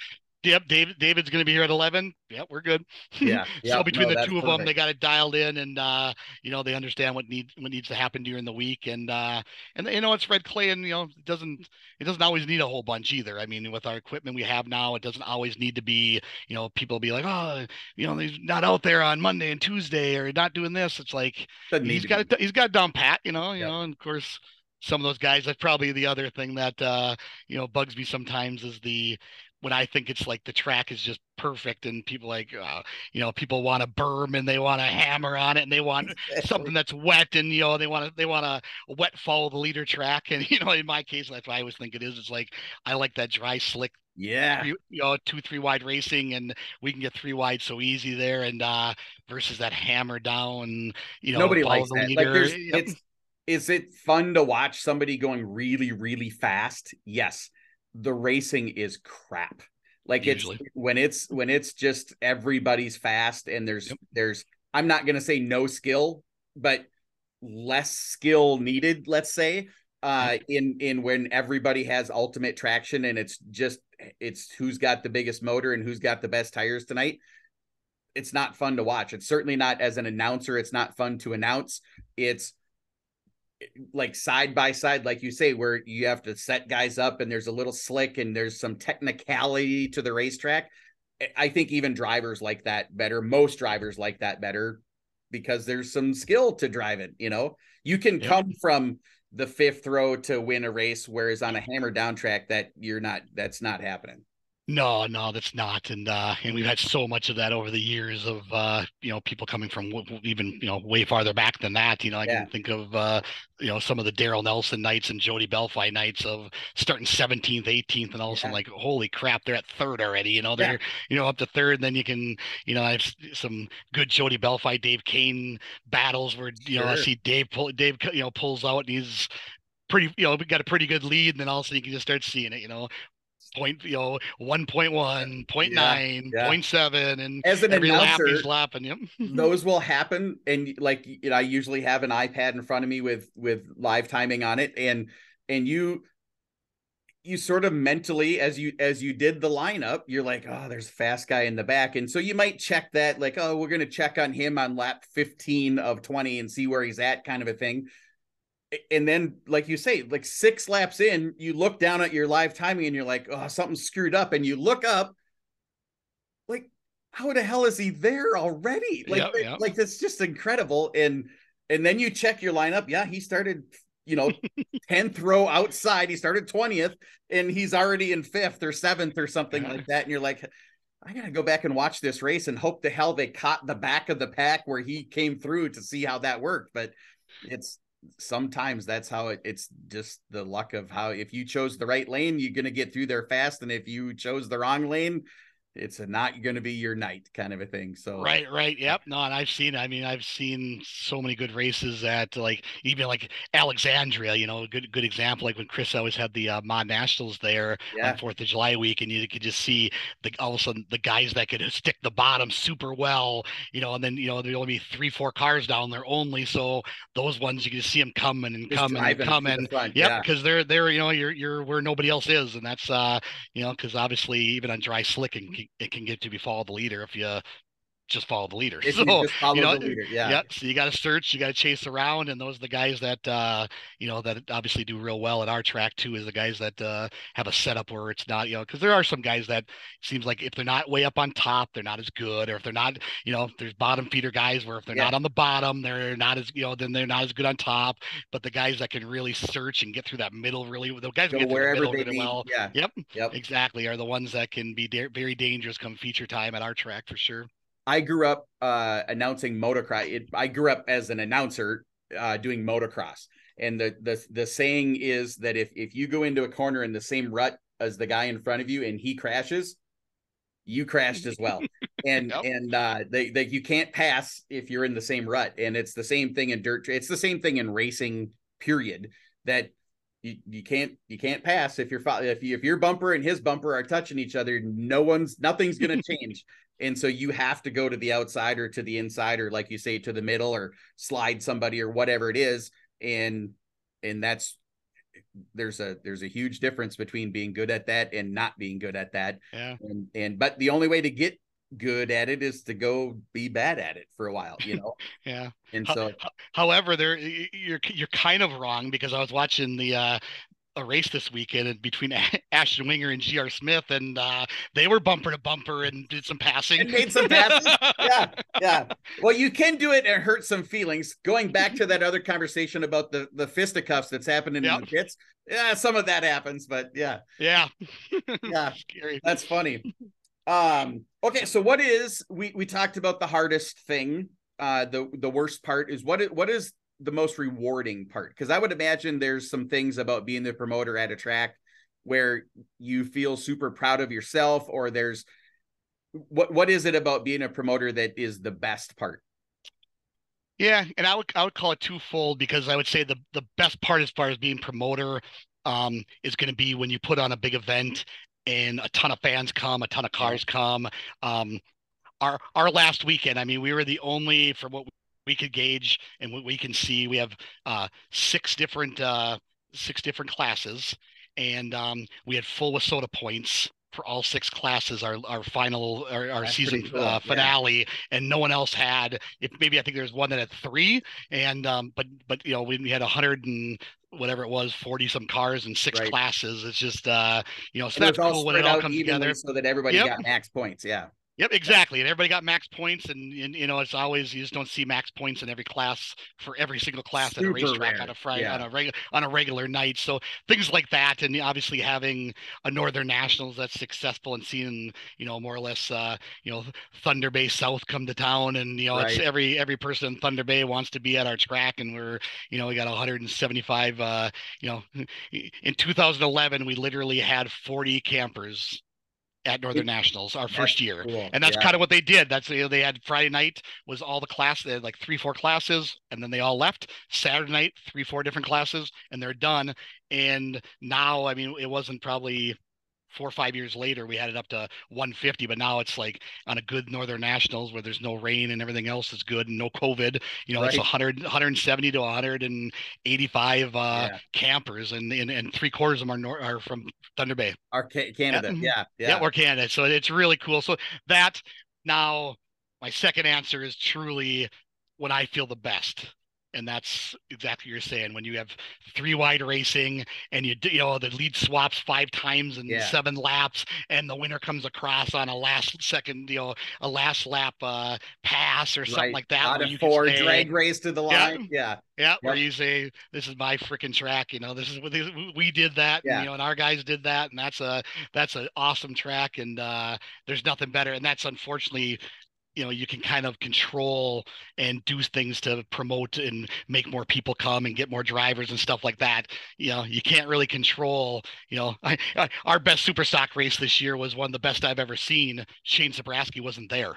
[0.45, 0.99] Yep, David.
[0.99, 2.13] David's going to be here at eleven.
[2.29, 2.85] Yep, we're good.
[3.21, 5.79] Yeah, yeah, so between no, the two of them, they got it dialed in, and
[5.79, 9.09] uh, you know they understand what needs what needs to happen during the week, and
[9.09, 9.43] uh,
[9.77, 11.69] and you know it's Red Clay, and you know it doesn't
[12.01, 13.39] it doesn't always need a whole bunch either.
[13.39, 16.57] I mean, with our equipment we have now, it doesn't always need to be you
[16.57, 20.17] know people be like, oh, you know he's not out there on Monday and Tuesday,
[20.17, 20.99] or not doing this.
[20.99, 21.47] It's like
[21.83, 23.67] he's got it he's got down pat, you know, you Yep.
[23.67, 24.41] know, and of course
[24.81, 25.45] some of those guys.
[25.45, 27.15] That's probably the other thing that uh,
[27.47, 29.19] you know bugs me sometimes is the
[29.63, 33.21] when I think it's like the track is just perfect and people like uh, you
[33.21, 36.13] know people want to berm and they want to hammer on it and they want
[36.45, 39.59] something that's wet and you know they want to they want to wet follow the
[39.59, 42.19] leader track and you know in my case that's why I always think it is
[42.19, 42.51] it's like
[42.87, 44.61] I like that dry slick Yeah.
[44.61, 48.15] three, you know two three wide racing and we can get three wide so easy
[48.15, 48.95] there and uh
[49.29, 52.09] versus that hammer down you know Nobody likes the that.
[52.09, 52.43] leader.
[52.43, 52.83] Like Yep.
[52.83, 52.95] it's
[53.47, 56.95] is it fun to watch somebody going really, really fast?
[57.05, 57.51] Yes.
[57.95, 59.63] The racing is crap.
[60.07, 60.57] Like Usually.
[60.57, 63.99] it's when it's when it's just everybody's fast and there's Yep.
[64.13, 66.25] there's I'm not gonna say no skill,
[66.57, 66.85] but
[67.41, 69.69] less skill needed, let's say.
[70.03, 73.79] Uh in in when everybody has ultimate traction and it's just
[74.19, 77.21] it's who's got the biggest motor and who's got the best tires tonight
[78.15, 79.13] it's not fun to watch.
[79.13, 80.59] It's certainly not as an announcer.
[80.59, 81.81] It's not fun to announce.
[82.17, 82.53] It's
[83.93, 87.31] like side by side, like you say, where you have to set guys up and
[87.31, 90.71] there's a little slick and there's some technicality to the racetrack.
[91.37, 93.23] I think even drivers like that better.
[93.23, 94.81] Most drivers like that better
[95.31, 97.15] because there's some skill to drive it.
[97.19, 98.29] You know, you can Yep.
[98.29, 98.99] come from
[99.33, 103.01] the fifth row to win a race, whereas on a hammer down track, that you're
[103.01, 103.23] not.
[103.35, 104.23] That's not happening.
[104.69, 105.91] No, no, that's not.
[105.91, 109.11] And uh and we've had so much of that over the years of uh you
[109.11, 112.05] know people coming from w- even you know way farther back than that.
[112.05, 112.45] You know, I Yeah.
[112.45, 113.23] can think of uh
[113.59, 117.67] you know some of the Daryl Nelson nights and Jody Belfi nights of starting 17th,
[117.67, 120.31] 18th, and all of a sudden like holy crap, they're at third already.
[120.31, 120.79] You know, they're
[121.11, 123.03] you know up to third, and then you can you know I have
[123.35, 127.97] some good Jody Belfi, Dave Kane battles where you know I see Dave pull Dave
[128.13, 129.29] you know pulls out and he's
[129.89, 131.77] pretty you know we got a pretty good lead, and then all of a sudden
[131.79, 132.61] you can just start seeing it.
[132.61, 132.89] You know.
[133.55, 136.49] Point, you know, 1.1, 0.9, yeah.
[136.49, 138.85] 0.7, and As an every lap announcer, he's lapping.
[138.85, 138.99] Yep.
[139.21, 142.89] those will happen and like you know, i usually have an ipad in front of
[142.89, 145.09] me with with live timing on it and
[145.49, 146.03] and you
[147.25, 150.89] you sort of mentally as you as you did the lineup you're like oh there's
[150.89, 153.69] a fast guy in the back and so you might check that like oh we're
[153.69, 157.25] going to check on him on lap 15 of 20 and see where he's at
[157.25, 157.87] kind of a thing
[158.91, 162.55] and then like you say like six laps in you look down at your live
[162.55, 165.15] timing and you're like oh something's screwed up and you look up
[166.49, 166.71] like
[167.13, 169.61] how the hell is he there already like Yep, yep.
[169.61, 171.29] like that's just incredible and
[171.69, 173.65] and then you check your lineup yeah he started
[174.07, 174.31] you know
[174.91, 176.95] 10th row outside he started 20th
[177.31, 179.73] and he's already in fifth or seventh or something Yeah.
[179.73, 180.45] like that and you're like
[181.03, 183.75] i gotta go back and watch this race and hope the hell they caught the
[183.75, 186.93] back of the pack where he came through to see how that worked but
[187.45, 187.79] it's
[188.19, 192.09] sometimes that's how it, it's just the luck of how if you chose the right
[192.09, 195.23] lane you're going to get through there fast and if you chose the wrong lane
[195.75, 198.79] it's a not going to be your night kind of a thing so Right, right.
[198.79, 199.03] Yep.
[199.07, 203.09] No, and I've seen, I mean, I've seen so many good races at like even
[203.09, 206.61] like Alexandria, you know, a good good example, like when Chris always had the uh,
[206.63, 209.91] Mod Nationals there yeah on Fourth of July week, and you could just see
[210.23, 213.81] the all of a sudden the guys that could stick the bottom super well, you
[213.81, 216.83] know, and then you know there'd only be three, four cars down there only, so
[217.17, 219.67] those ones you can just see them coming and Just coming and coming.
[219.69, 220.21] front, Yep, yeah.
[220.21, 223.19] because they're they're you know you're you're where nobody else is, and that's uh
[223.55, 226.65] you know because obviously even on dry slick it it can get to be follow
[226.65, 227.27] the leader if you
[228.13, 228.81] just follow the leader.
[228.85, 230.31] If so, you just follow you know, the leader, yeah.
[230.31, 230.43] yeah.
[230.51, 233.01] So you got to search, you got to chase around, and those are the guys
[233.01, 233.67] that uh,
[233.99, 236.15] you know that obviously do real well at our track too.
[236.15, 238.93] Is the guys that uh, have a setup where it's not you know because there
[238.93, 239.65] are some guys that
[240.03, 242.63] seems like if they're not way up on top, they're not as good, or if
[242.63, 245.05] they're not you know there's bottom feeder guys where if they're Yeah.
[245.05, 247.57] not on the bottom, they're not as you know then they're not as good on
[247.57, 247.97] top.
[248.31, 251.31] But the guys that can really search and get through that middle really the guys
[251.31, 252.19] Go get through the middle they really need.
[252.19, 252.45] well.
[252.49, 252.71] Yeah.
[252.75, 253.35] Yep, Yep.
[253.35, 253.87] exactly.
[253.87, 257.05] Are the ones that can be da- very dangerous come feature time at our track
[257.09, 257.47] for sure.
[257.87, 260.09] I grew up uh, announcing motocross.
[260.11, 261.85] It, I grew up as an announcer
[262.17, 263.27] uh, doing motocross,
[263.59, 266.93] and the the the saying is that if if you go into a corner in
[266.93, 269.77] the same rut as the guy in front of you and he crashes,
[270.65, 271.61] you crashed as well.
[272.05, 272.45] And Yep.
[272.45, 275.55] and uh, they they you can't pass if you're in the same rut.
[275.57, 276.89] And it's the same thing in dirt.
[276.89, 278.31] It's the same thing in racing.
[278.59, 279.11] Period.
[279.45, 279.71] That
[280.23, 283.41] you, you can't you can't pass if you're if you, if your bumper and his
[283.41, 284.61] bumper are touching each other.
[284.65, 286.45] No one's nothing's gonna change.
[286.83, 289.71] And so you have to go to the outside or to the inside or like
[289.71, 292.71] you say to the middle or slide somebody or whatever it is.
[293.01, 293.51] And
[294.03, 294.59] and that's
[295.55, 298.97] there's a there's a huge difference between being good at that and not being good
[298.97, 299.39] at that.
[299.53, 299.77] Yeah.
[299.81, 301.39] And and but the only way to get
[301.77, 304.95] good at it is to go be bad at it for a while, you know.
[305.25, 305.51] Yeah.
[305.73, 306.11] And so
[306.53, 310.19] However, there you're you're kind of wrong because I was watching the uh
[310.77, 312.13] a race this weekend and between
[312.53, 316.39] Ashton Winger and GR Smith and uh they were bumper to bumper and did some
[316.39, 316.81] passing.
[316.81, 317.77] And made some passes.
[317.99, 318.31] yeah,
[318.61, 318.85] yeah.
[319.23, 321.17] Well, you can do it and hurt some feelings.
[321.25, 324.75] Going back to that other conversation about the the fisticuffs that's happening Yep.
[324.75, 325.17] in the pits.
[325.51, 327.67] Yeah, some of that happens, but yeah, yeah.
[328.45, 328.73] yeah.
[328.77, 329.21] Scary.
[329.25, 329.83] That's funny.
[330.47, 334.29] Um, okay, so what is we we talked about the hardest thing.
[334.59, 338.31] Uh the the worst part is what is what is the most rewarding part?
[338.31, 341.57] Because I would imagine there's some things about being the promoter at a track
[342.05, 342.47] where
[342.79, 345.25] you feel super proud of yourself, or there's
[346.13, 349.23] what what is it about being a promoter that is the best part?
[350.59, 353.43] Yeah, and I would I would call it twofold because I would say the the
[353.57, 355.21] best part as far as being promoter
[355.65, 358.05] um is going to be when you put on a big event
[358.47, 360.89] and a ton of fans come, a ton of cars come.
[361.23, 361.59] Um
[362.21, 364.87] our our last weekend, I mean, we were the only from what
[365.27, 367.33] we could gauge and what we can see, we have
[367.67, 369.39] uh six different uh
[369.75, 370.95] six different classes
[371.37, 376.31] and um we had full WISSOTA points for all six classes our our final our,
[376.31, 377.19] our season cool, uh, yeah.
[377.21, 381.01] finale and no one else had if maybe i think there's one that had three
[381.31, 383.79] and um but but you know we, we had hundred and
[384.11, 386.11] whatever it was 40 some cars and six Right.
[386.11, 387.43] classes it's just uh
[387.75, 390.07] you know so And that's cool when it all comes together so that everybody Yep.
[390.07, 390.85] got max points.
[390.87, 391.07] Yeah.
[391.39, 392.01] Yep, exactly.
[392.01, 394.85] And everybody got max points, and, and you know it's always you just don't see
[394.85, 398.15] max points in every class for every single class at a racetrack rare, on a
[398.15, 398.55] Friday yeah.
[398.55, 399.97] on a regular on a regular night.
[399.97, 402.35] So things like that, and obviously having
[402.67, 406.65] a Northern Nationals that's successful and seeing you know more or less uh, you know
[407.03, 410.45] Thunder Bay South come to town, and you know it's every every person in Thunder
[410.45, 412.19] Bay wants to be at our track, and we're
[412.51, 414.01] you know we got 175.
[414.01, 414.83] Uh, you know,
[415.63, 418.83] in 2011 we literally had 40 campers
[419.45, 421.29] at Northern Nationals our first year Cool.
[421.33, 421.63] and that's Yeah.
[421.63, 424.27] kind of what they did that's you know, they had friday night was all the
[424.27, 428.05] class they had like three four classes and then they all left saturday night three
[428.05, 429.75] four different classes and they're done
[430.11, 432.55] and now i mean it wasn't probably
[433.17, 436.23] four or five years later we had it up to 150 but now it's like
[436.47, 439.59] on a good northern nationals where there's no rain and everything else is good and
[439.59, 440.79] no covid you know it's Right.
[440.79, 443.79] 100 170 to 185 uh
[444.13, 444.19] Yeah.
[444.33, 446.85] campers and, and and three quarters of them are, nor- are from
[447.17, 448.49] thunder bay Our Ca- Canada.
[448.55, 448.61] Yeah.
[448.63, 448.85] Yeah.
[448.99, 449.09] yeah.
[449.09, 449.21] Yeah.
[449.21, 449.69] we're Canada.
[449.69, 450.63] So it's really cool.
[450.63, 450.77] So
[451.09, 451.41] that
[451.85, 452.37] now
[452.81, 454.49] my second answer is truly
[454.97, 456.15] when I feel the best.
[456.55, 458.13] And that's exactly what you're saying.
[458.15, 458.49] When you have
[458.95, 462.85] three wide racing and you do- you know the lead swaps five times in Yeah.
[462.85, 467.27] seven laps, and the winner comes across on a last second, you know, a last
[467.27, 469.15] lap uh pass or something Right.
[469.15, 469.47] like that.
[469.47, 471.49] Out of four, say- drag race to the line.
[471.51, 471.77] Yeah.
[471.97, 472.45] yeah, where Yep.
[472.45, 474.33] you say this is my freaking track.
[474.33, 474.93] You know, this is what
[475.35, 476.03] we did that.
[476.05, 476.17] Yeah.
[476.17, 479.39] And, you know, and our guys did that, and that's a that's an awesome track.
[479.39, 480.93] And uh, there's nothing better.
[480.93, 481.99] And that's unfortunately,
[482.55, 484.25] you know, you can kind of control
[484.59, 488.59] and do things to promote and make more people come and get more drivers and
[488.59, 489.27] stuff like that.
[489.59, 491.23] You know, you can't really control.
[491.49, 494.39] You know, I, I, our best super stock race this year was one of the
[494.39, 495.45] best I've ever seen.
[495.63, 496.95] Shane Zabrowski wasn't there.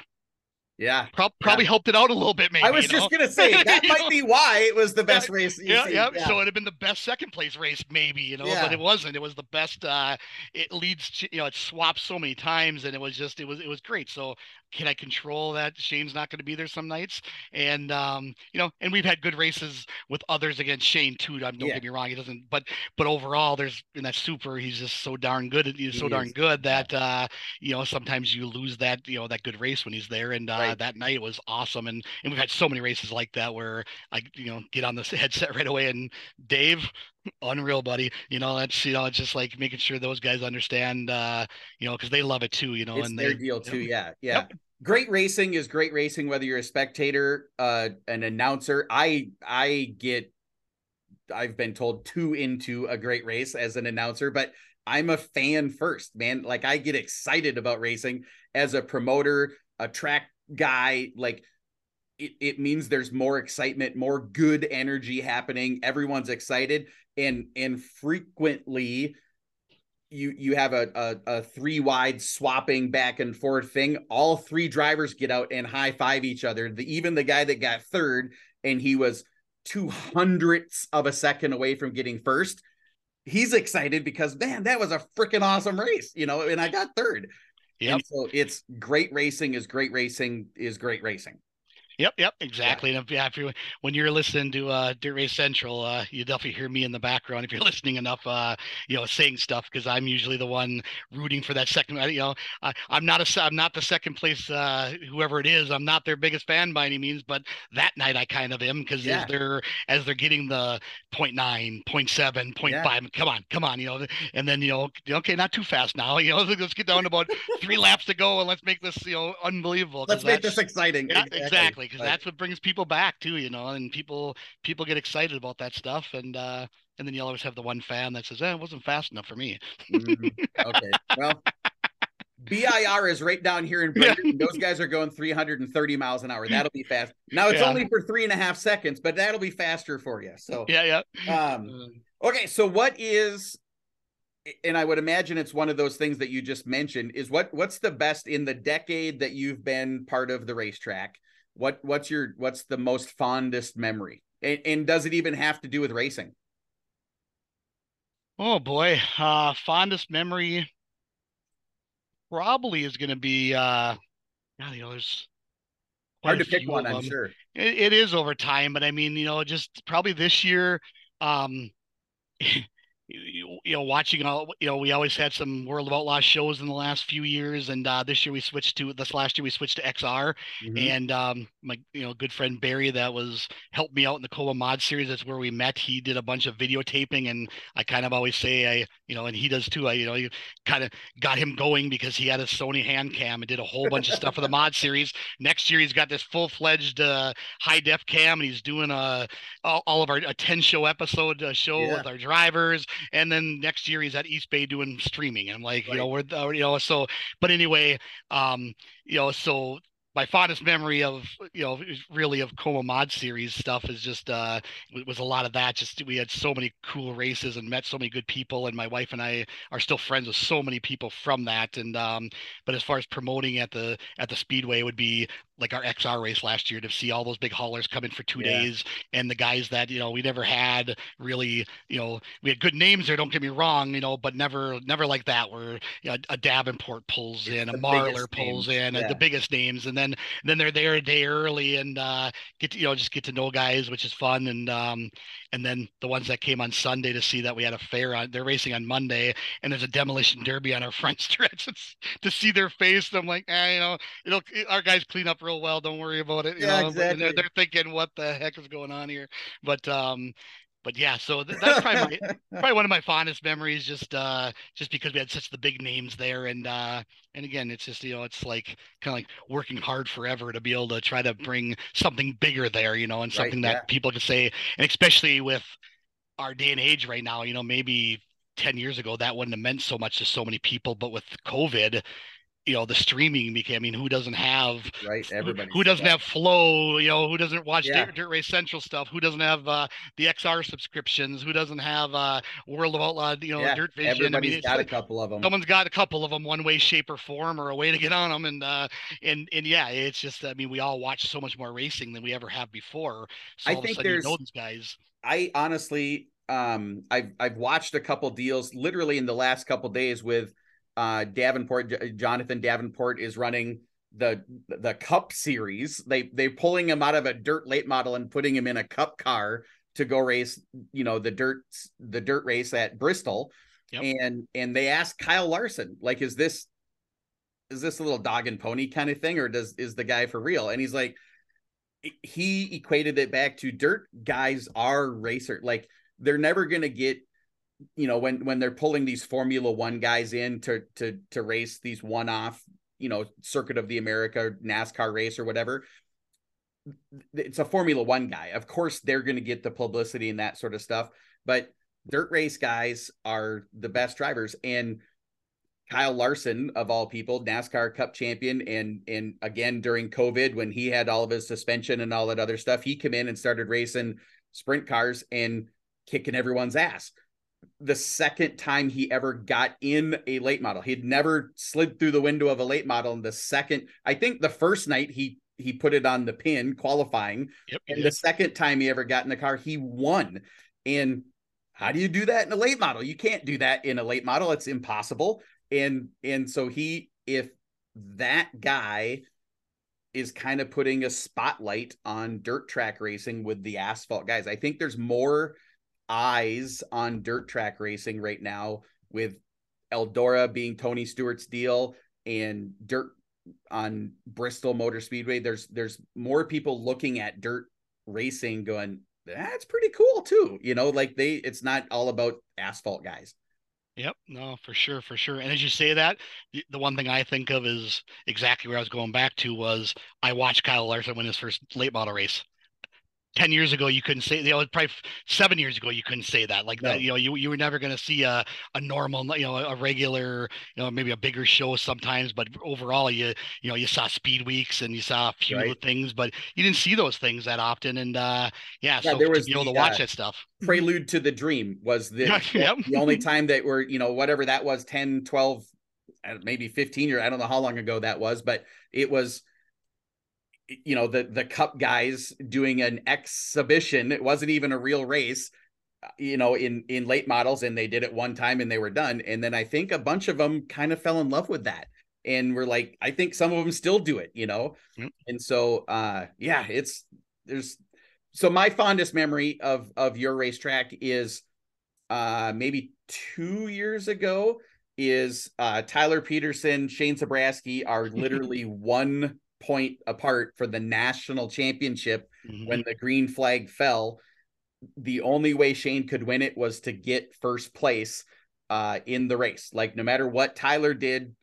[0.78, 1.06] Yeah.
[1.14, 2.52] Prob- probably helped it out a little bit.
[2.52, 3.18] Maybe I was just know?
[3.18, 4.10] gonna say that might know?
[4.10, 5.58] be why it was the best race.
[5.58, 8.46] you've yeah, yeah, So it'd have been the best second place race, maybe, you know,
[8.46, 8.62] Yeah.
[8.62, 9.16] but it wasn't.
[9.16, 9.86] It was the best.
[9.86, 10.18] Uh,
[10.54, 13.46] it leads to, you know, it swapped so many times, and it was just, it
[13.46, 14.10] was, it was great.
[14.10, 14.36] So
[14.76, 17.22] can I control that Shane's not going to be there some nights?
[17.54, 21.40] And um, you know, and we've had good races with others against Shane too.
[21.40, 21.76] Don't yeah.
[21.76, 22.44] get me wrong, he doesn't.
[22.50, 22.64] But
[22.98, 25.66] but overall, there's in that super, he's just so darn good.
[25.66, 26.12] He's he so is.
[26.12, 27.28] darn good that uh,
[27.62, 30.34] you know sometimes you lose that you know that good race when he's there.
[30.34, 30.78] And uh, right.
[30.78, 31.88] that night was awesome.
[31.88, 34.96] And and we've had so many races like that where I you know get on
[34.96, 36.12] the headset right away and
[36.48, 36.92] Dave
[37.42, 41.10] unreal buddy you know that's you know it's just like making sure those guys understand
[41.10, 41.44] uh
[41.80, 43.80] you know because they love it too you know it's and their they, deal too
[43.80, 48.86] yeah yeah yep great racing is great racing whether you're a spectator uh an announcer.
[48.90, 50.32] I i get
[51.34, 54.54] i've been told too into a great race as an announcer but
[54.86, 56.44] i'm a fan first man.
[56.44, 61.12] Like i get excited about racing as a promoter a track guy.
[61.16, 61.44] Like
[62.18, 65.80] it, it means there's more excitement more good energy happening.
[65.84, 69.16] Everyone's excited and and frequently
[70.10, 73.98] you you have a, a, a three wide swapping back and forth thing.
[74.10, 76.70] All three drivers get out and high five each other.
[76.70, 79.24] The, even the guy that got third and he was
[79.66, 82.62] two hundredths of a second away from getting first.
[83.26, 86.42] He's excited because man, that was a freaking awesome race, you know.
[86.42, 87.32] And I got third.
[87.80, 87.98] Yeah.
[88.06, 91.40] So it's great racing is great racing is great racing.
[91.98, 92.92] Yep, yep, exactly.
[92.92, 92.98] Yeah.
[92.98, 96.26] And if, yeah, if you when you're listening to uh, Dirt Race Central, uh, you
[96.26, 98.56] definitely hear me in the background if you're listening enough, uh,
[98.88, 100.82] you know, saying stuff because I'm usually the one
[101.14, 101.98] rooting for that second.
[102.12, 105.72] You know, I, am not a I'm not the second place uh, whoever it is.
[105.72, 108.80] I'm not their biggest fan by any means, but that night I kind of am
[108.80, 109.22] because yeah.
[109.22, 110.80] as they're as they're getting the
[111.16, 111.30] 0.
[111.32, 112.04] 0.9, 0.
[112.04, 112.70] 0.7, 0.
[112.70, 112.84] Yeah.
[112.84, 115.96] 0.5, come on, come on, you know, and then you know, okay, not too fast
[115.96, 116.18] now.
[116.26, 117.30] You know, let's get down to about
[117.62, 120.06] three laps to go and let's make this you know unbelievable.
[120.08, 121.08] Let's make this exciting.
[121.10, 121.42] Yeah, exactly.
[121.46, 122.08] exactly because right.
[122.08, 125.74] that's what brings people back too, you know, and people people get excited about that
[125.74, 126.68] stuff, and uh,
[126.98, 129.26] and then you always have the one fan that says, "Eh, it wasn't fast enough
[129.28, 129.60] for me."
[129.92, 130.32] mm,
[130.66, 131.42] okay, well.
[132.44, 134.20] BIR is right down here in Brainerd.
[134.24, 134.34] Yeah.
[134.38, 136.48] Those guys are going 330 miles an hour.
[136.48, 137.12] That'll be fast.
[137.32, 137.68] Now it's yeah.
[137.68, 140.34] only for three and a half seconds, but that'll be faster for you.
[140.38, 141.34] So yeah, yeah.
[141.34, 141.88] Um, mm.
[142.22, 143.58] okay, so what is
[144.64, 147.54] and I would imagine it's one of those things that you just mentioned is what
[147.54, 151.18] what's the best in the decade that you've been part of the racetrack?
[151.56, 154.22] What what's your what's the most fondest memory?
[154.42, 156.36] And, and does it even have to do with racing?
[158.40, 160.72] Oh boy, uh fondest memory
[162.32, 163.96] probably is going to be uh
[164.60, 165.28] you know there's
[166.24, 167.32] hard to pick one, I'm sure.
[167.56, 170.82] It, it is over time, but I mean, you know, just probably this year
[171.22, 171.72] um
[173.08, 176.60] you, you know, watching all, you know, we always had some World of Outlaws shows
[176.60, 179.44] in the last few years, and uh, this year we switched to this last year
[179.44, 180.78] we switched to XR, mm-hmm.
[180.78, 184.30] and um, my you know good friend Barry that was helped me out in the
[184.30, 185.10] Cola Mod series.
[185.10, 185.78] That's where we met.
[185.78, 189.28] He did a bunch of videotaping, and I kind of always say I, you know,
[189.28, 189.88] and he does too.
[189.88, 190.30] I, you know, you
[190.66, 190.90] kind of
[191.20, 194.10] got him going because he had a Sony hand cam and did a whole bunch
[194.10, 195.14] of stuff for the mod series.
[195.40, 198.96] Next year he's got this full fledged uh, high def cam, and he's doing a
[198.96, 199.28] uh,
[199.64, 201.98] all, all of our a ten show episode uh, show yeah.
[201.98, 205.50] with our drivers and then next year he's at East Bay doing streaming.
[205.50, 205.94] And I'm like, right.
[205.94, 207.08] you know, we're uh, you know, so
[207.42, 207.98] but anyway,
[208.32, 208.74] um,
[209.06, 209.80] you know, so
[210.16, 211.80] my fondest memory of you know
[212.10, 214.62] really of Coma Mod series stuff is just uh
[215.06, 215.76] was a lot of that.
[215.76, 218.88] Just we had so many cool races and met so many good people, and my
[218.88, 221.78] wife and I are still friends with so many people from that.
[221.78, 222.30] And um,
[222.66, 225.28] but as far as promoting at the at the speedway would be
[225.60, 228.24] like our XR race last year to see all those big haulers come in for
[228.24, 228.60] two yeah.
[228.60, 232.60] days and the guys that you know we never had really you know we had
[232.60, 235.80] good names there don't get me wrong you know but never never like that where
[236.02, 238.96] you know, a Davenport pulls in a Marlar pulls names.
[238.96, 239.08] in yeah.
[239.08, 240.14] the biggest names and then
[240.44, 243.32] then they're there a day early and uh get to, you know just get to
[243.32, 245.10] know guys which is fun and um
[245.56, 248.14] and then the ones that came on Sunday to see that we had a fair
[248.14, 251.96] on they're racing on Monday and there's a demolition derby on our front stretch it's,
[252.22, 255.62] to see their face I'm like eh, you know it'll our guys clean up real
[255.62, 255.82] well.
[255.82, 256.58] Don't worry about it.
[256.58, 257.20] You yeah, know, exactly.
[257.20, 259.28] They're, they're, thinking, what the heck is going on here?
[259.64, 260.34] But um,
[260.86, 263.84] but yeah, so th- that's probably my, probably one of my fondest memories.
[263.84, 267.04] Just uh, just because we had such the big names there, and uh,
[267.34, 270.62] and again, it's just you know, it's like kind of like working hard forever to
[270.62, 273.74] be able to try to bring something bigger there, you know, and something right, that
[273.74, 273.86] yeah.
[273.88, 275.64] people can say, and especially with
[276.38, 278.22] our day and age right now, you know, maybe
[278.58, 281.26] 10 years ago that wouldn't have meant so much to so many people but with
[281.46, 282.02] covid
[282.66, 283.76] you know the streaming became.
[283.76, 285.30] I mean, who doesn't have right?
[285.32, 286.98] Everybody who, who doesn't have Flow?
[286.98, 288.06] You know, who doesn't watch yeah.
[288.06, 289.08] Dirt, Dirt, Race Central stuff?
[289.10, 289.88] Who doesn't have uh,
[290.18, 291.44] the XR subscriptions?
[291.44, 293.36] Who doesn't have uh, World of Outlaw?
[293.40, 293.76] You know, yeah.
[293.76, 294.26] Dirt Vision.
[294.26, 295.44] Everybody's I mean, got like, a couple of them.
[295.44, 297.98] Someone's got a couple of them, one way, shape, or form, or a way to
[297.98, 298.46] get on them.
[298.46, 298.88] And uh,
[299.22, 300.44] and and yeah, it's just.
[300.44, 303.28] I mean, we all watch so much more racing than we ever have before.
[303.58, 304.98] So I think there's you know guys.
[305.24, 310.24] I honestly, um, I've I've watched a couple deals literally in the last couple days
[310.24, 310.54] with
[310.98, 313.82] uh, Davenport, J- Jonathan Davenport is running
[314.16, 315.98] the the cup series.
[316.06, 318.84] They they're pulling him out of a dirt late model and putting him in a
[318.84, 319.64] cup car
[319.96, 320.62] to go race
[320.94, 321.64] you know the dirt
[322.00, 323.52] the dirt race at bristol.
[323.92, 324.04] Yep.
[324.20, 326.66] and and they asked kyle larson like is this
[327.70, 330.26] is this a little dog and pony kind of thing or does is the guy
[330.26, 330.70] for real?
[330.70, 331.16] And he's like
[332.22, 335.88] he equated it back to dirt guys are racer like
[336.20, 337.18] they're never going to get
[337.96, 341.80] you know when when they're pulling these formula 1 guys in to to to race
[341.80, 342.62] these one off
[343.00, 345.84] you know circuit of the america nascar race or whatever
[347.34, 348.50] it's a formula 1 guy.
[348.50, 351.10] Of course they're going to get the publicity and that sort of stuff
[351.46, 351.70] but
[352.10, 354.56] dirt race guys are the best drivers.
[354.64, 355.00] And
[355.92, 360.88] Kyle Larson of all people, NASCAR Cup champion, and and again during COVID when he
[360.88, 363.70] had all of his suspension and all that other stuff, he came in and started
[363.70, 364.18] racing
[364.52, 365.68] sprint cars and
[366.08, 367.12] kicking everyone's ass
[367.80, 370.82] the second time he ever got in a late model.
[370.82, 373.14] He'd never slid through the window of a late model.
[373.14, 376.76] And the second, I think the first night he he put it on the pin
[376.76, 377.50] qualifying.
[377.70, 380.42] Yep, and the second time he ever got in the car, he won.
[380.86, 381.24] And
[381.74, 383.04] how do you do that in a late model?
[383.04, 384.52] You can't do that in a late model.
[384.52, 385.42] It's impossible.
[385.72, 387.50] And and so he if
[387.96, 389.22] that guy
[390.14, 394.48] is kind of putting a spotlight on dirt track racing with the asphalt guys.
[394.48, 395.56] I think there's more
[396.10, 399.36] eyes on dirt track racing right now with
[399.92, 401.96] Eldora being Tony Stewart's deal
[402.26, 403.12] and dirt
[403.72, 405.40] on Bristol Motor Speedway.
[405.40, 407.68] There's there's more people looking at dirt
[408.08, 410.60] racing going, that's pretty cool too.
[410.62, 413.34] You know, like they it's not all about asphalt guys.
[413.98, 415.40] Yep, no, for sure, for sure.
[415.40, 416.18] And as you say that,
[416.70, 419.94] the one thing I think of is exactly where I was going back to was
[420.22, 422.44] I watched Kyle Larson win his first late model race.
[423.36, 424.90] 10 years ago you couldn't say you know probably
[425.28, 426.90] seven years ago you couldn't say that like no.
[426.90, 429.58] that you know you, you were never going to see a, a normal you know
[429.58, 433.88] a regular you know maybe a bigger show sometimes but overall you you know you
[433.88, 435.82] saw speed weeks and you saw a few right.
[435.82, 438.50] things but you didn't see those things that often and uh
[438.82, 441.08] yeah, yeah so there was to be able the, to watch uh, that stuff prelude
[441.08, 442.78] to the dream was the, yep.
[442.88, 445.66] the only time that we're you know whatever that was 10 12
[446.24, 448.64] uh, maybe 15 years i don't know how long ago that was but
[448.94, 449.42] it was
[450.68, 454.12] you know the the cup guys doing an exhibition.
[454.12, 455.52] It wasn't even a real race
[456.04, 458.80] uh, you know in in late models and they did it one time and they
[458.80, 459.22] were done.
[459.22, 461.88] And then i think a bunch of them kind of fell in love with that
[462.26, 464.76] and we're like i think some of them still do it you know?
[464.98, 465.08] Mm-hmm.
[465.28, 467.06] and so uh yeah it's
[467.46, 467.78] there's
[468.34, 471.44] so my fondest memory of of your racetrack is
[472.10, 474.60] uh maybe two years ago
[474.98, 482.30] is uh tyler peterson shane zabrowski are literally one point apart for the national championship
[482.48, 482.68] mm-hmm.
[482.68, 484.20] when the green flag fell.
[484.98, 488.24] The only way Shane could win it was to get first place
[488.70, 489.70] uh, in the race.
[489.74, 491.36] Like no matter what Tyler did,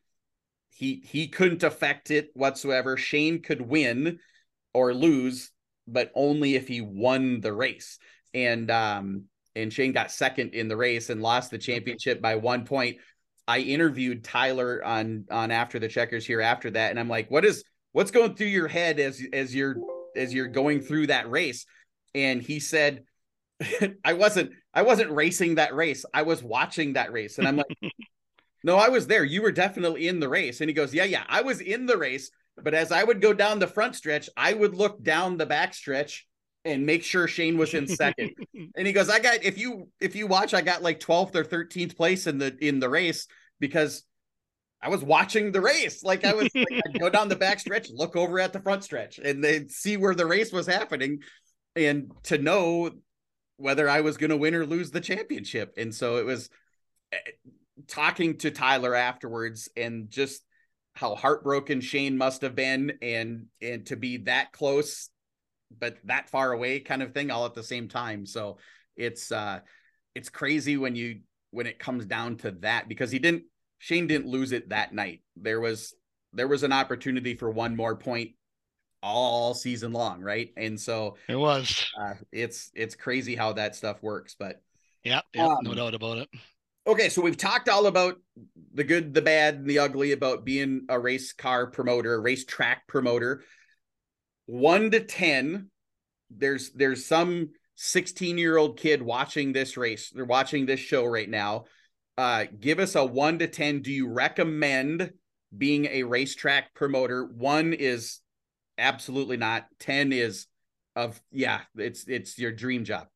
[0.69, 2.97] he he couldn't affect it whatsoever.
[2.97, 4.19] Shane could win
[4.73, 5.51] or lose,
[5.87, 7.99] but only if he won the race.
[8.33, 12.65] And um and Shane got second in the race and lost the championship by one
[12.65, 12.97] point.
[13.47, 17.45] I interviewed Tyler on on after the checkers here after that, and I'm like, what
[17.45, 17.63] is
[17.93, 19.75] what's going through your head as as you're
[20.15, 21.65] as you're going through that race?
[22.13, 23.03] And he said
[24.05, 26.05] i wasn't i wasn't racing that race.
[26.13, 27.37] I was watching that race.
[27.37, 27.77] And i'm like
[28.63, 29.23] no i was there.
[29.23, 30.59] You were definitely in the race.
[30.59, 32.29] And he goes yeah yeah i was in the race.
[32.61, 35.73] But as i would go down the front stretch i would look down the back
[35.73, 36.27] stretch
[36.65, 38.31] and make sure Shane was in second.
[38.75, 41.43] and he goes, I got if you if you watch, I got like 12th or
[41.43, 43.27] 13th place in the in the race
[43.59, 44.03] because
[44.83, 46.03] I was watching the race.
[46.03, 48.83] Like I was like, I'd go down the back stretch, look over at the front
[48.83, 51.19] stretch, and they see where the race was happening,
[51.75, 52.91] and to know
[53.55, 55.75] whether I was going to win or lose the championship.
[55.77, 56.49] And so it was
[57.13, 57.17] eh,
[57.87, 60.43] talking to Tyler afterwards, and just
[60.95, 65.09] how heartbroken Shane must have been, and and to be that close,
[65.79, 68.25] but that far away, kind of thing, all at the same time.
[68.25, 68.57] So
[68.97, 69.61] it's uh,
[70.13, 71.21] it's crazy when you
[71.51, 73.43] when it comes down to that because he didn't
[73.83, 75.23] Shane didn't lose it that night.
[75.35, 75.93] There was
[76.31, 78.31] there was an opportunity for one more point
[79.01, 80.51] all season long, right?
[80.55, 81.85] And so it was.
[81.99, 84.61] Uh, it's it's crazy how that stuff works, but
[85.03, 86.29] yeah, yeah um, no doubt about it.
[86.87, 88.15] Okay, so we've talked all about
[88.73, 92.45] the good, the bad, and the ugly about being a race car promoter, a race
[92.45, 93.43] track promoter.
[94.45, 95.71] One to ten,
[96.29, 100.09] there's there's some 16 year old kid watching this race.
[100.09, 101.65] They're watching this show right now
[102.17, 103.81] uh, give us a one to 10.
[103.81, 105.13] Do you recommend
[105.55, 107.25] being a racetrack promoter?
[107.25, 108.19] One is
[108.77, 109.67] absolutely not.
[109.79, 110.47] 10 is
[110.95, 113.07] of, yeah, it's, it's your dream job.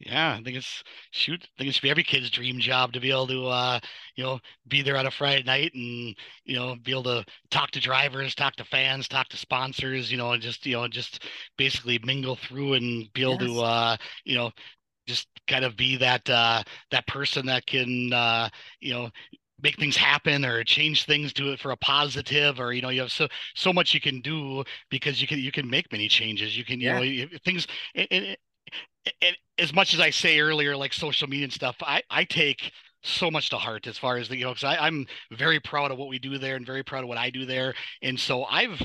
[0.00, 1.42] Yeah, I think it's shoot.
[1.42, 3.80] I think it should be every kid's dream job to be able to, uh,
[4.16, 7.70] you know, be there on a Friday night and you know be able to talk
[7.72, 11.22] to drivers, talk to fans, talk to sponsors, you know, and just you know just
[11.58, 13.42] basically mingle through and be able yes.
[13.42, 14.50] to, uh, you know,
[15.10, 18.48] just kind of be that uh, that person that can, uh,
[18.80, 19.10] you know,
[19.62, 23.02] make things happen or change things to it for a positive or you know you
[23.02, 26.56] have so so much you can do because you can you can make many changes
[26.56, 27.26] you can you yeah.
[27.26, 31.76] know things and, and as much as I say earlier, like social media and stuff,
[31.82, 35.06] I, I take so much to heart as far as the you know because I'm
[35.32, 37.74] very proud of what we do there and very proud of what I do there,
[38.02, 38.80] and so I've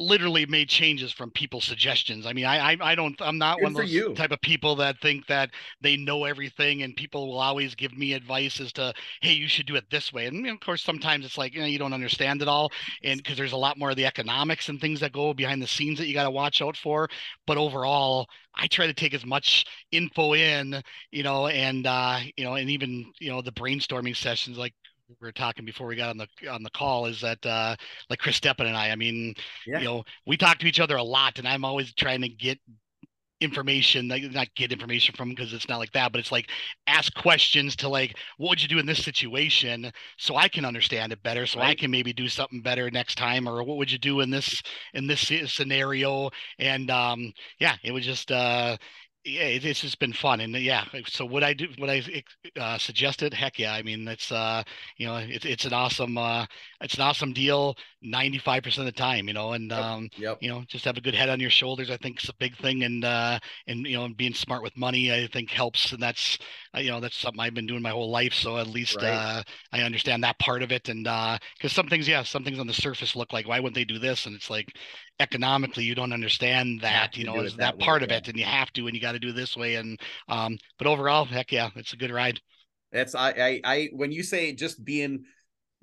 [0.00, 2.26] literally made changes from people's suggestions.
[2.26, 4.16] I mean, I I, I don't I'm not Good one of those you.
[4.16, 8.12] type of people that think that they know everything and people will always give me
[8.14, 10.26] advice as to hey you should do it this way.
[10.26, 12.72] And of course sometimes it's like you know you don't understand it all
[13.02, 15.66] and because there's a lot more of the economics and things that go behind the
[15.66, 17.08] scenes that you got to watch out for.
[17.46, 22.44] But overall, I try to take as much info in, you know, and uh, you
[22.44, 24.74] know, and even you know the brainstorming sessions like
[25.18, 27.74] we were talking before we got on the on the call is that uh
[28.08, 29.34] like Chris Steppen and I, I mean,
[29.66, 29.78] yeah.
[29.78, 32.58] you know, we talk to each other a lot and I'm always trying to get
[33.40, 36.50] information like not get information from because it's not like that but it's like
[36.86, 41.10] ask questions to like what would you do in this situation so i can understand
[41.10, 41.70] it better so right.
[41.70, 44.62] i can maybe do something better next time or what would you do in this
[44.92, 48.76] in this scenario and um yeah it was just uh
[49.24, 50.84] yeah, it's just been fun, and yeah.
[51.06, 52.02] So what I do, what I
[52.58, 53.74] uh, suggested, heck yeah.
[53.74, 54.62] I mean, it's uh,
[54.96, 56.46] you know, it's it's an awesome, uh,
[56.80, 60.38] it's an awesome deal, ninety five percent of the time, you know, and um, yep.
[60.40, 61.90] you know, just have a good head on your shoulders.
[61.90, 65.12] I think is a big thing, and uh, and you know, being smart with money,
[65.12, 66.38] I think helps, and that's
[66.74, 68.32] uh, you know, that's something I've been doing my whole life.
[68.32, 69.08] So at least right.
[69.08, 72.58] uh, I understand that part of it, and uh, because some things, yeah, some things
[72.58, 74.26] on the surface look like, why wouldn't they do this?
[74.26, 74.72] And it's like,
[75.20, 78.38] economically you don't understand that you, you know that, that part way, of it and
[78.38, 81.52] you have to and you got to do this way and um but overall heck
[81.52, 82.40] yeah it's a good ride
[82.90, 85.24] that's I, I i when you say just being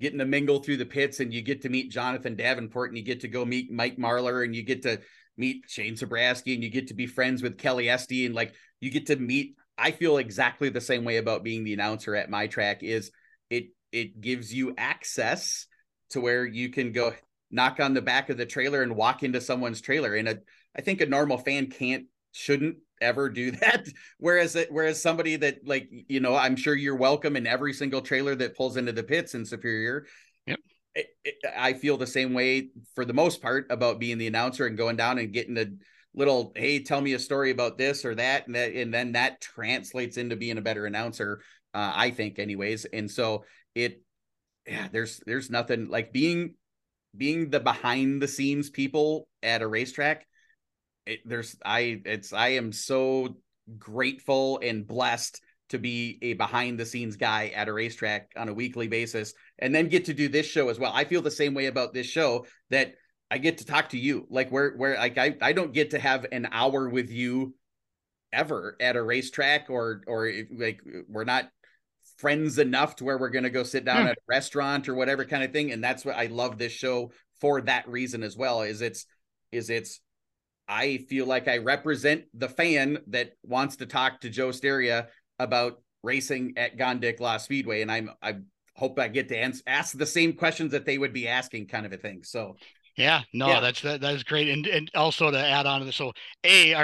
[0.00, 3.04] getting to mingle through the pits and you get to meet jonathan davenport and you
[3.04, 4.98] get to go meet mike marlar and you get to
[5.36, 8.90] meet shane zabrowski and you get to be friends with kelly esty and like you
[8.90, 12.46] get to meet i feel exactly the same way about being the announcer at my
[12.46, 13.10] track is
[13.50, 15.66] it it gives you access
[16.10, 17.12] to where you can go
[17.50, 20.14] knock on the back of the trailer and walk into someone's trailer.
[20.14, 20.38] And a,
[20.76, 23.86] I think a normal fan can't, shouldn't ever do that.
[24.18, 28.00] Whereas, it, whereas somebody that like, you know, I'm sure you're welcome in every single
[28.00, 30.06] trailer that pulls into the pits in Superior.
[30.46, 30.58] Yep.
[30.94, 34.66] It, it, I feel the same way for the most part about being the announcer
[34.66, 35.66] and going down and getting a
[36.14, 38.46] little, Hey, tell me a story about this or that.
[38.46, 41.42] And that, and then that translates into being a better announcer.
[41.74, 42.84] Uh, I think anyways.
[42.86, 43.44] And so
[43.74, 44.02] it,
[44.66, 46.54] yeah, there's, there's nothing like being
[47.16, 50.26] being the behind the scenes people at a racetrack
[51.08, 53.36] it, there's i it's i am so
[53.78, 55.40] grateful and blessed
[55.70, 59.74] to be a behind the scenes guy at a racetrack on a weekly basis and
[59.74, 62.06] then get to do this show as well i feel the same way about this
[62.06, 62.94] show that
[63.30, 65.98] i get to talk to you like where where like i, I don't get to
[65.98, 67.54] have an hour with you
[68.32, 71.48] ever at a racetrack or or like we're not
[72.18, 74.08] friends enough to where we're going to go sit down hmm.
[74.08, 77.10] at a restaurant or whatever kind of thing and that's what i love this show
[77.40, 79.06] for that reason as well is it's
[79.52, 80.00] is it's
[80.68, 85.06] i feel like i represent the fan that wants to talk to joe Stariha
[85.38, 88.36] about racing at gondik law speedway and i'm i
[88.76, 91.86] hope i get to answer, ask the same questions that they would be asking kind
[91.86, 92.56] of a thing so
[92.96, 93.60] yeah, no, yeah.
[93.60, 96.12] that's that, that is great, and and also to add on to this, so
[96.44, 96.74] a,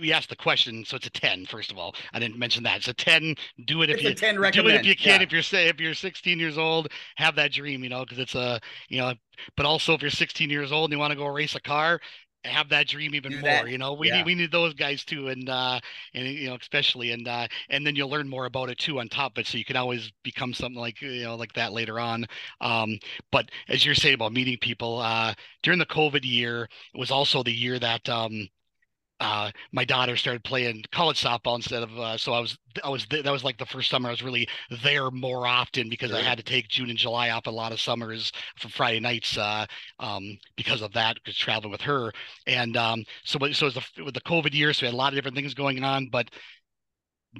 [0.00, 1.94] we asked the question, so it's a 10, first of all.
[2.12, 2.78] I didn't mention that.
[2.78, 3.34] It's a 10.
[3.66, 5.20] Do it if it's you 10 do it if you can.
[5.20, 5.26] Yeah.
[5.26, 8.34] If you're say if you're 16 years old, have that dream, you know, because it's
[8.34, 9.12] a you know,
[9.56, 12.00] but also if you're 16 years old and you want to go race a car,
[12.44, 13.50] have that dream even do more.
[13.50, 13.68] That.
[13.68, 14.18] You know, we yeah.
[14.18, 15.80] need we need those guys too, and uh,
[16.14, 19.08] and you know, especially and uh, and then you'll learn more about it too on
[19.08, 22.00] top of it, so you can always become something like you know like that later
[22.00, 22.26] on.
[22.60, 22.98] Um,
[23.30, 27.42] but as you're saying about meeting people, uh, during the COVID year, it was also
[27.42, 28.48] the year that um
[29.22, 33.06] uh, my daughter started playing college softball instead of uh, so I was I was
[33.06, 34.48] th- that was like the first summer I was really
[34.82, 37.80] there more often because I had to take June and July off a lot of
[37.80, 39.64] summers for Friday nights uh,
[40.00, 42.12] um, because of that because traveling with her.
[42.46, 44.96] And um, so so it was the, with the COVID year so we had a
[44.96, 46.28] lot of different things going on but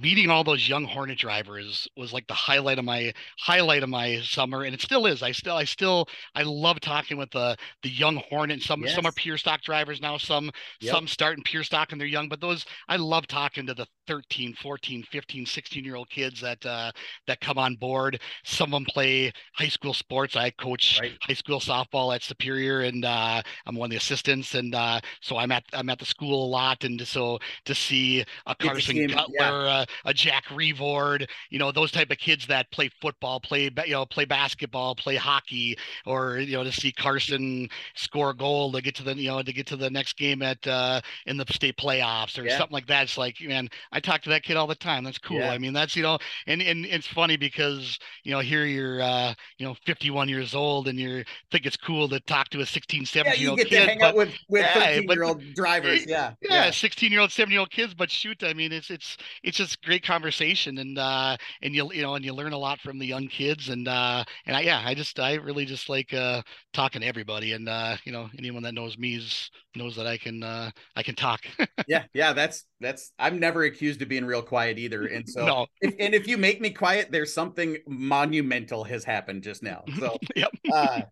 [0.00, 4.20] meeting all those young hornet drivers was like the highlight of my highlight of my
[4.22, 7.90] summer and it still is i still i still i love talking with the the
[7.90, 8.94] young hornet some yes.
[8.94, 10.94] some are pure stock drivers now some yep.
[10.94, 13.86] some start in pure stock and they're young but those i love talking to the
[14.06, 16.90] 13 14 15 16 year old kids that uh
[17.26, 21.18] that come on board some of them play high school sports i coach right.
[21.20, 25.36] high school softball at superior and uh i'm one of the assistants and uh so
[25.36, 29.34] i'm at i'm at the school a lot and so to see a carson cutler
[29.38, 29.81] yeah.
[30.04, 34.06] A Jack Revord, you know, those type of kids that play football, play you know,
[34.06, 35.76] play basketball, play hockey,
[36.06, 39.42] or you know, to see Carson score a goal to get to the you know
[39.42, 42.58] to get to the next game at uh, in the state playoffs or yeah.
[42.58, 43.04] something like that.
[43.04, 45.04] It's like, man, I talk to that kid all the time.
[45.04, 45.38] That's cool.
[45.38, 45.52] Yeah.
[45.52, 49.34] I mean, that's you know, and and it's funny because you know here you're uh,
[49.58, 53.06] you know 51 years old and you think it's cool to talk to a 16,
[53.06, 53.70] 17 year old kid.
[53.70, 56.06] To hang but, out with with yeah, 13 year old drivers.
[56.06, 57.94] Yeah, yeah, 16 year old, 17 year old kids.
[57.94, 62.02] But shoot, I mean, it's it's it's just great conversation and uh and you you
[62.02, 64.82] know and you learn a lot from the young kids and uh and I yeah
[64.84, 66.42] I just I really just like uh
[66.72, 70.18] talking to everybody and uh you know anyone that knows me is, knows that I
[70.18, 71.40] can uh I can talk.
[71.86, 75.06] yeah, yeah, that's that's I'm never accused of being real quiet either.
[75.06, 75.66] And so no.
[75.80, 79.84] if, and if you make me quiet, there's something monumental has happened just now.
[79.98, 80.50] So yep.
[80.72, 81.02] uh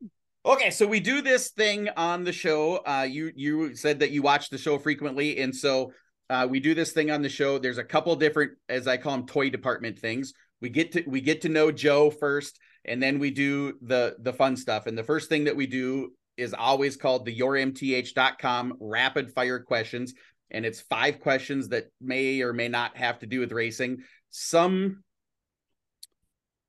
[0.46, 2.76] Okay, so we do this thing on the show.
[2.78, 5.92] Uh, you you said that you watch the show frequently, and so
[6.30, 7.58] uh, we do this thing on the show.
[7.58, 10.32] There's a couple different, as I call them, toy department things.
[10.60, 14.32] We get to we get to know Joe first, and then we do the the
[14.32, 14.86] fun stuff.
[14.86, 20.14] And the first thing that we do is always called the yourmth.com rapid fire questions,
[20.52, 23.98] and it's five questions that may or may not have to do with racing.
[24.30, 25.02] Some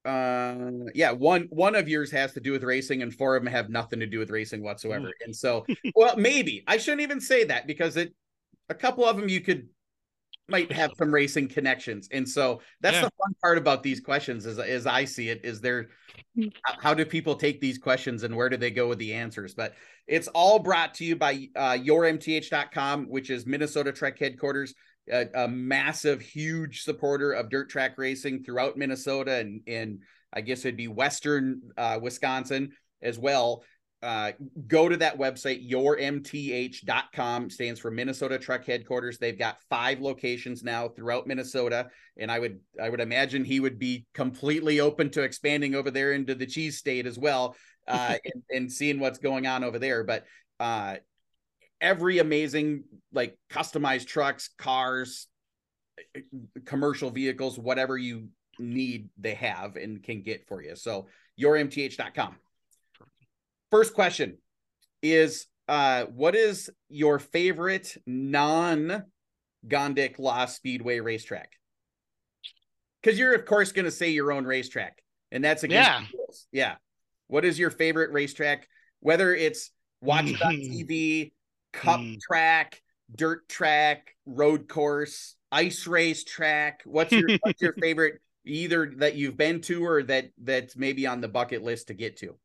[0.03, 0.55] uh
[0.95, 3.69] yeah one one of yours has to do with racing and four of them have
[3.69, 7.67] nothing to do with racing whatsoever and so well maybe i shouldn't even say that
[7.67, 8.11] because it
[8.71, 9.67] a couple of them you could
[10.49, 12.09] might have some racing connections.
[12.11, 13.03] And so that's yeah.
[13.03, 15.89] the fun part about these questions as, as i see it is there
[16.79, 19.53] how do people take these questions and where do they go with the answers?
[19.53, 19.73] But
[20.07, 24.73] it's all brought to you by uh, yourmth.com which is minnesota truck headquarters
[25.11, 29.99] a, a, massive huge supporter of dirt track racing throughout minnesota and and
[30.33, 33.63] i guess it'd be western uh, wisconsin as well
[34.03, 34.31] uh,
[34.67, 39.19] go to that website, yourmth.com, stands for Minnesota Truck Headquarters.
[39.19, 41.89] They've got five locations now throughout Minnesota.
[42.17, 46.13] And I would I would imagine he would be completely open to expanding over there
[46.13, 47.55] into the cheese state as well,
[47.87, 50.03] uh, and, and, seeing what's going on over there.
[50.03, 50.25] But
[50.59, 50.95] uh,
[51.79, 55.27] every amazing like customized trucks, cars,
[56.65, 60.75] commercial vehicles, whatever you need, they have and can get for you.
[60.75, 61.07] So
[61.39, 62.35] yourmth.com.
[63.71, 64.37] First question
[65.01, 69.05] is uh, what is your favorite non
[69.65, 71.53] Gondik Law Speedway racetrack?
[73.01, 75.01] Because you're of course going to say your own racetrack,
[75.31, 76.05] and that's against yeah.
[76.13, 76.47] rules.
[76.51, 76.75] Yeah.
[77.27, 78.67] What is your favorite racetrack?
[78.99, 81.31] Whether it's watch TV,
[81.71, 82.19] Cup mm.
[82.19, 82.81] track,
[83.15, 86.81] dirt track, road course, ice race track.
[86.85, 88.21] What's your what's your favorite?
[88.43, 92.17] Either that you've been to or that that's maybe on the bucket list to get
[92.17, 92.35] to.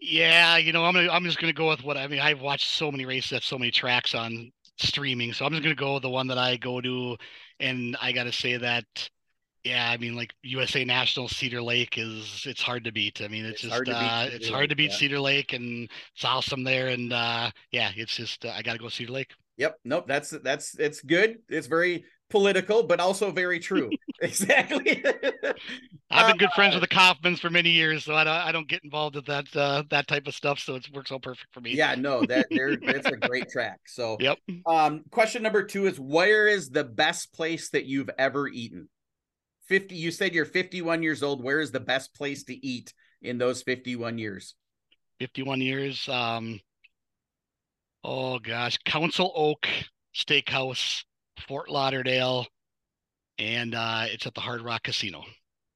[0.00, 2.20] Yeah, you know, I'm gonna I'm just gonna go with what I mean.
[2.20, 5.74] I've watched so many races at so many tracks on streaming, so I'm just gonna
[5.74, 7.16] go with the one that I go to,
[7.60, 8.84] and I gotta say that.
[9.62, 13.22] Yeah, I mean, like USA National Cedar Lake is it's hard to beat.
[13.22, 14.96] I mean, it's, it's just hard uh, it's hard to beat yeah.
[14.96, 16.88] Cedar Lake, and it's awesome there.
[16.88, 19.30] And uh, yeah, it's just uh, I got to go Cedar Lake.
[19.56, 19.78] Yep.
[19.84, 20.04] Nope.
[20.06, 21.38] That's that's it's good.
[21.48, 23.90] It's very political, but also very true.
[24.20, 25.04] exactly.
[26.10, 28.52] I've been good uh, friends with the Kaufmans for many years, so I don't, I
[28.52, 30.58] don't get involved with that uh, that type of stuff.
[30.58, 31.74] So it works all perfect for me.
[31.74, 33.80] Yeah, no, that there that's a great track.
[33.86, 34.38] So yep.
[34.66, 38.88] Um, question number two is where is the best place that you've ever eaten?
[39.68, 41.42] 50 you said you're 51 years old.
[41.42, 44.54] Where is the best place to eat in those 51 years?
[45.20, 46.08] 51 years.
[46.08, 46.60] Um
[48.02, 49.66] oh gosh, Council Oak
[50.14, 51.04] Steakhouse
[51.48, 52.46] Fort Lauderdale,
[53.38, 55.24] and uh, it's at the Hard Rock Casino.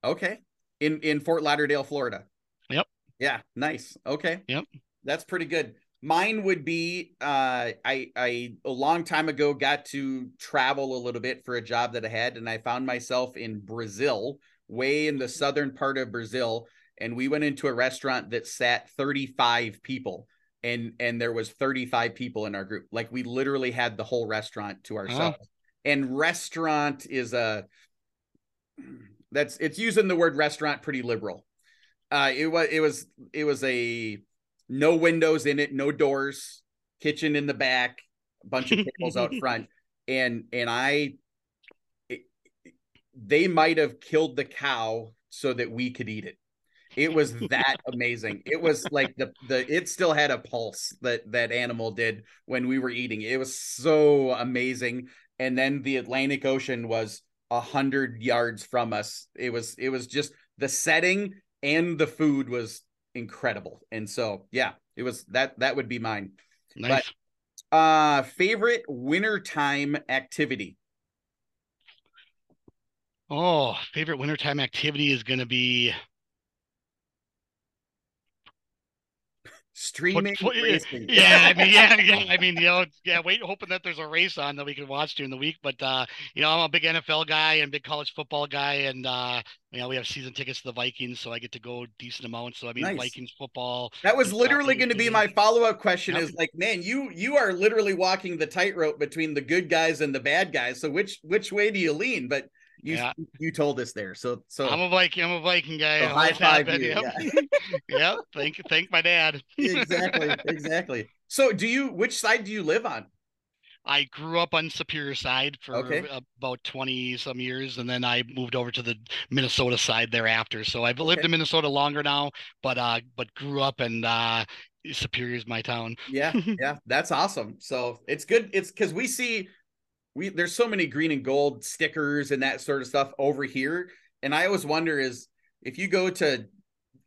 [0.05, 0.39] Okay,
[0.81, 2.25] in in Fort Lauderdale, Florida.
[2.71, 2.87] Yep.
[3.19, 3.97] Yeah, nice.
[4.07, 4.43] Okay.
[4.49, 4.65] Yep.
[5.05, 5.75] That's pretty good.
[6.01, 11.21] Mine would be uh, I I a long time ago got to travel a little
[11.21, 14.39] bit for a job that I had, and I found myself in Brazil,
[14.69, 18.89] way in the southern part of Brazil, and we went into a restaurant that sat
[18.91, 20.29] 35 people
[20.63, 24.27] and and there was 35 people in our group like we literally had the whole
[24.27, 25.47] restaurant to ourselves oh.
[25.85, 27.65] and restaurant is a
[29.31, 31.45] that's it's using the word restaurant pretty liberal
[32.11, 34.19] uh it was it was it was a
[34.69, 36.63] no windows in it no doors
[37.01, 38.01] kitchen in the back
[38.45, 39.69] a bunch of tables out front
[40.09, 41.15] and and i
[42.09, 42.23] it,
[43.15, 46.39] they might have killed the cow so that we could eat it.
[46.99, 48.42] It was that amazing.
[48.44, 52.66] It was like the the it still had a pulse that that animal did when
[52.66, 53.22] we were eating.
[53.22, 55.09] It was so amazing.
[55.38, 57.22] And then the Atlantic Ocean was
[57.53, 59.28] a hundred yards from us.
[59.36, 62.82] It was it was just the setting and the food was
[63.14, 63.80] incredible.
[63.92, 66.32] And so yeah, it was that that would be mine.
[66.74, 67.12] Nice.
[67.70, 70.76] But uh favorite wintertime activity.
[73.30, 75.92] Oh, favorite wintertime activity is going to be
[79.79, 81.07] streaming Foot- foot- racing.
[81.09, 82.24] yeah, I mean, yeah, yeah.
[82.33, 84.89] I mean, you know, yeah, wait, hoping that there's a race on that we can
[84.89, 85.57] watch during the week.
[85.62, 89.07] But uh, you know, I'm a big NFL guy and big college football guy, and
[89.07, 91.87] uh, you know, we have season tickets to the Vikings, so I get to go
[91.99, 92.59] decent amounts.
[92.59, 92.97] So I mean, Nice.
[92.99, 93.93] Vikings football.
[94.03, 96.24] That was literally going to be my follow-up question Yep.
[96.24, 100.14] is like, man, you you are literally walking the tightrope between the good guys and
[100.14, 100.81] the bad guys.
[100.81, 102.29] So which which way do you lean?
[102.29, 102.47] But
[102.83, 103.12] you Yeah.
[103.39, 104.14] you told us there.
[104.14, 105.24] So so I'm a Viking.
[105.24, 106.01] I'm a Viking guy.
[106.01, 107.07] So high five you, Yep.
[107.89, 108.18] yep.
[108.35, 109.43] Thank thank my dad.
[109.59, 111.09] exactly, exactly.
[111.29, 113.07] So do you which side do you live on?
[113.85, 116.07] I grew up on Superior side for Okay.
[116.39, 118.97] about 20 some years and then I moved over to the
[119.31, 120.62] Minnesota side thereafter.
[120.64, 121.24] So I've lived Okay.
[121.24, 122.31] in Minnesota longer now,
[122.62, 124.45] but uh but grew up and uh
[124.93, 125.97] Superior's my town.
[126.07, 127.57] Yeah, yeah, that's awesome.
[127.59, 128.51] So it's good.
[128.53, 129.49] It's because we see
[130.19, 133.91] we there's so many green and gold stickers and that sort of stuff over here,
[134.23, 135.29] and I always wonder is
[135.62, 136.45] if you go to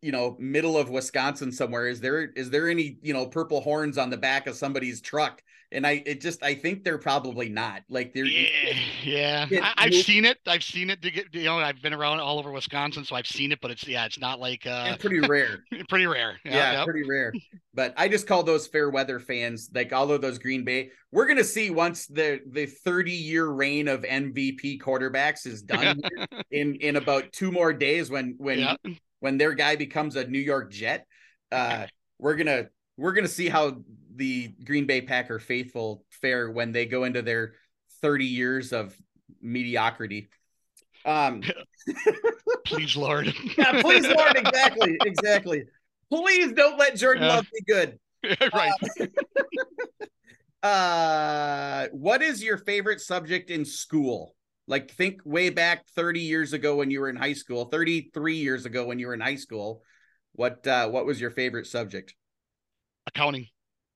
[0.02, 3.98] you know middle of Wisconsin somewhere, is there is there any you know purple horns
[3.98, 5.44] on the back of somebody's truck?
[5.74, 9.48] And I it just I think they're probably not like they're Yeah, yeah.
[9.50, 10.38] it I, I've moved- seen it.
[10.46, 13.28] I've seen it to get you know, I've been around all over Wisconsin, so I've
[13.28, 15.64] seen it, but it's yeah, it's not like uh pretty rare.
[15.90, 16.38] pretty rare.
[16.44, 16.86] yeah, yep.
[16.86, 17.34] pretty rare.
[17.74, 20.90] But I just call those fair weather fans, like all of those Green Bay.
[21.14, 26.02] We're gonna see once the the 30 year reign of MVP quarterbacks is done
[26.52, 28.76] in in about two more days when when Yeah.
[29.22, 31.06] when their guy becomes a New York Jet.
[31.50, 31.88] Uh,
[32.20, 32.66] we're gonna
[32.98, 33.78] we're gonna see how
[34.22, 37.54] the Green Bay Packer faithful fare when they go into their
[38.02, 38.96] 30 years of
[39.42, 40.30] mediocrity.
[41.06, 41.42] Um,
[42.68, 43.34] Please Lord.
[43.58, 45.64] yeah, please, Lord, exactly, exactly.
[46.12, 47.36] Please don't let Jordan Yeah.
[47.36, 48.00] Love be good.
[48.54, 48.72] right.
[50.64, 54.36] Uh, what is your favorite subject in school?
[54.68, 58.68] Like, think way back 30 years ago when you were in high school, 33 years
[58.68, 59.82] ago when you were in high school.
[60.34, 62.14] What uh, what was your favorite subject?
[63.08, 63.48] Accounting.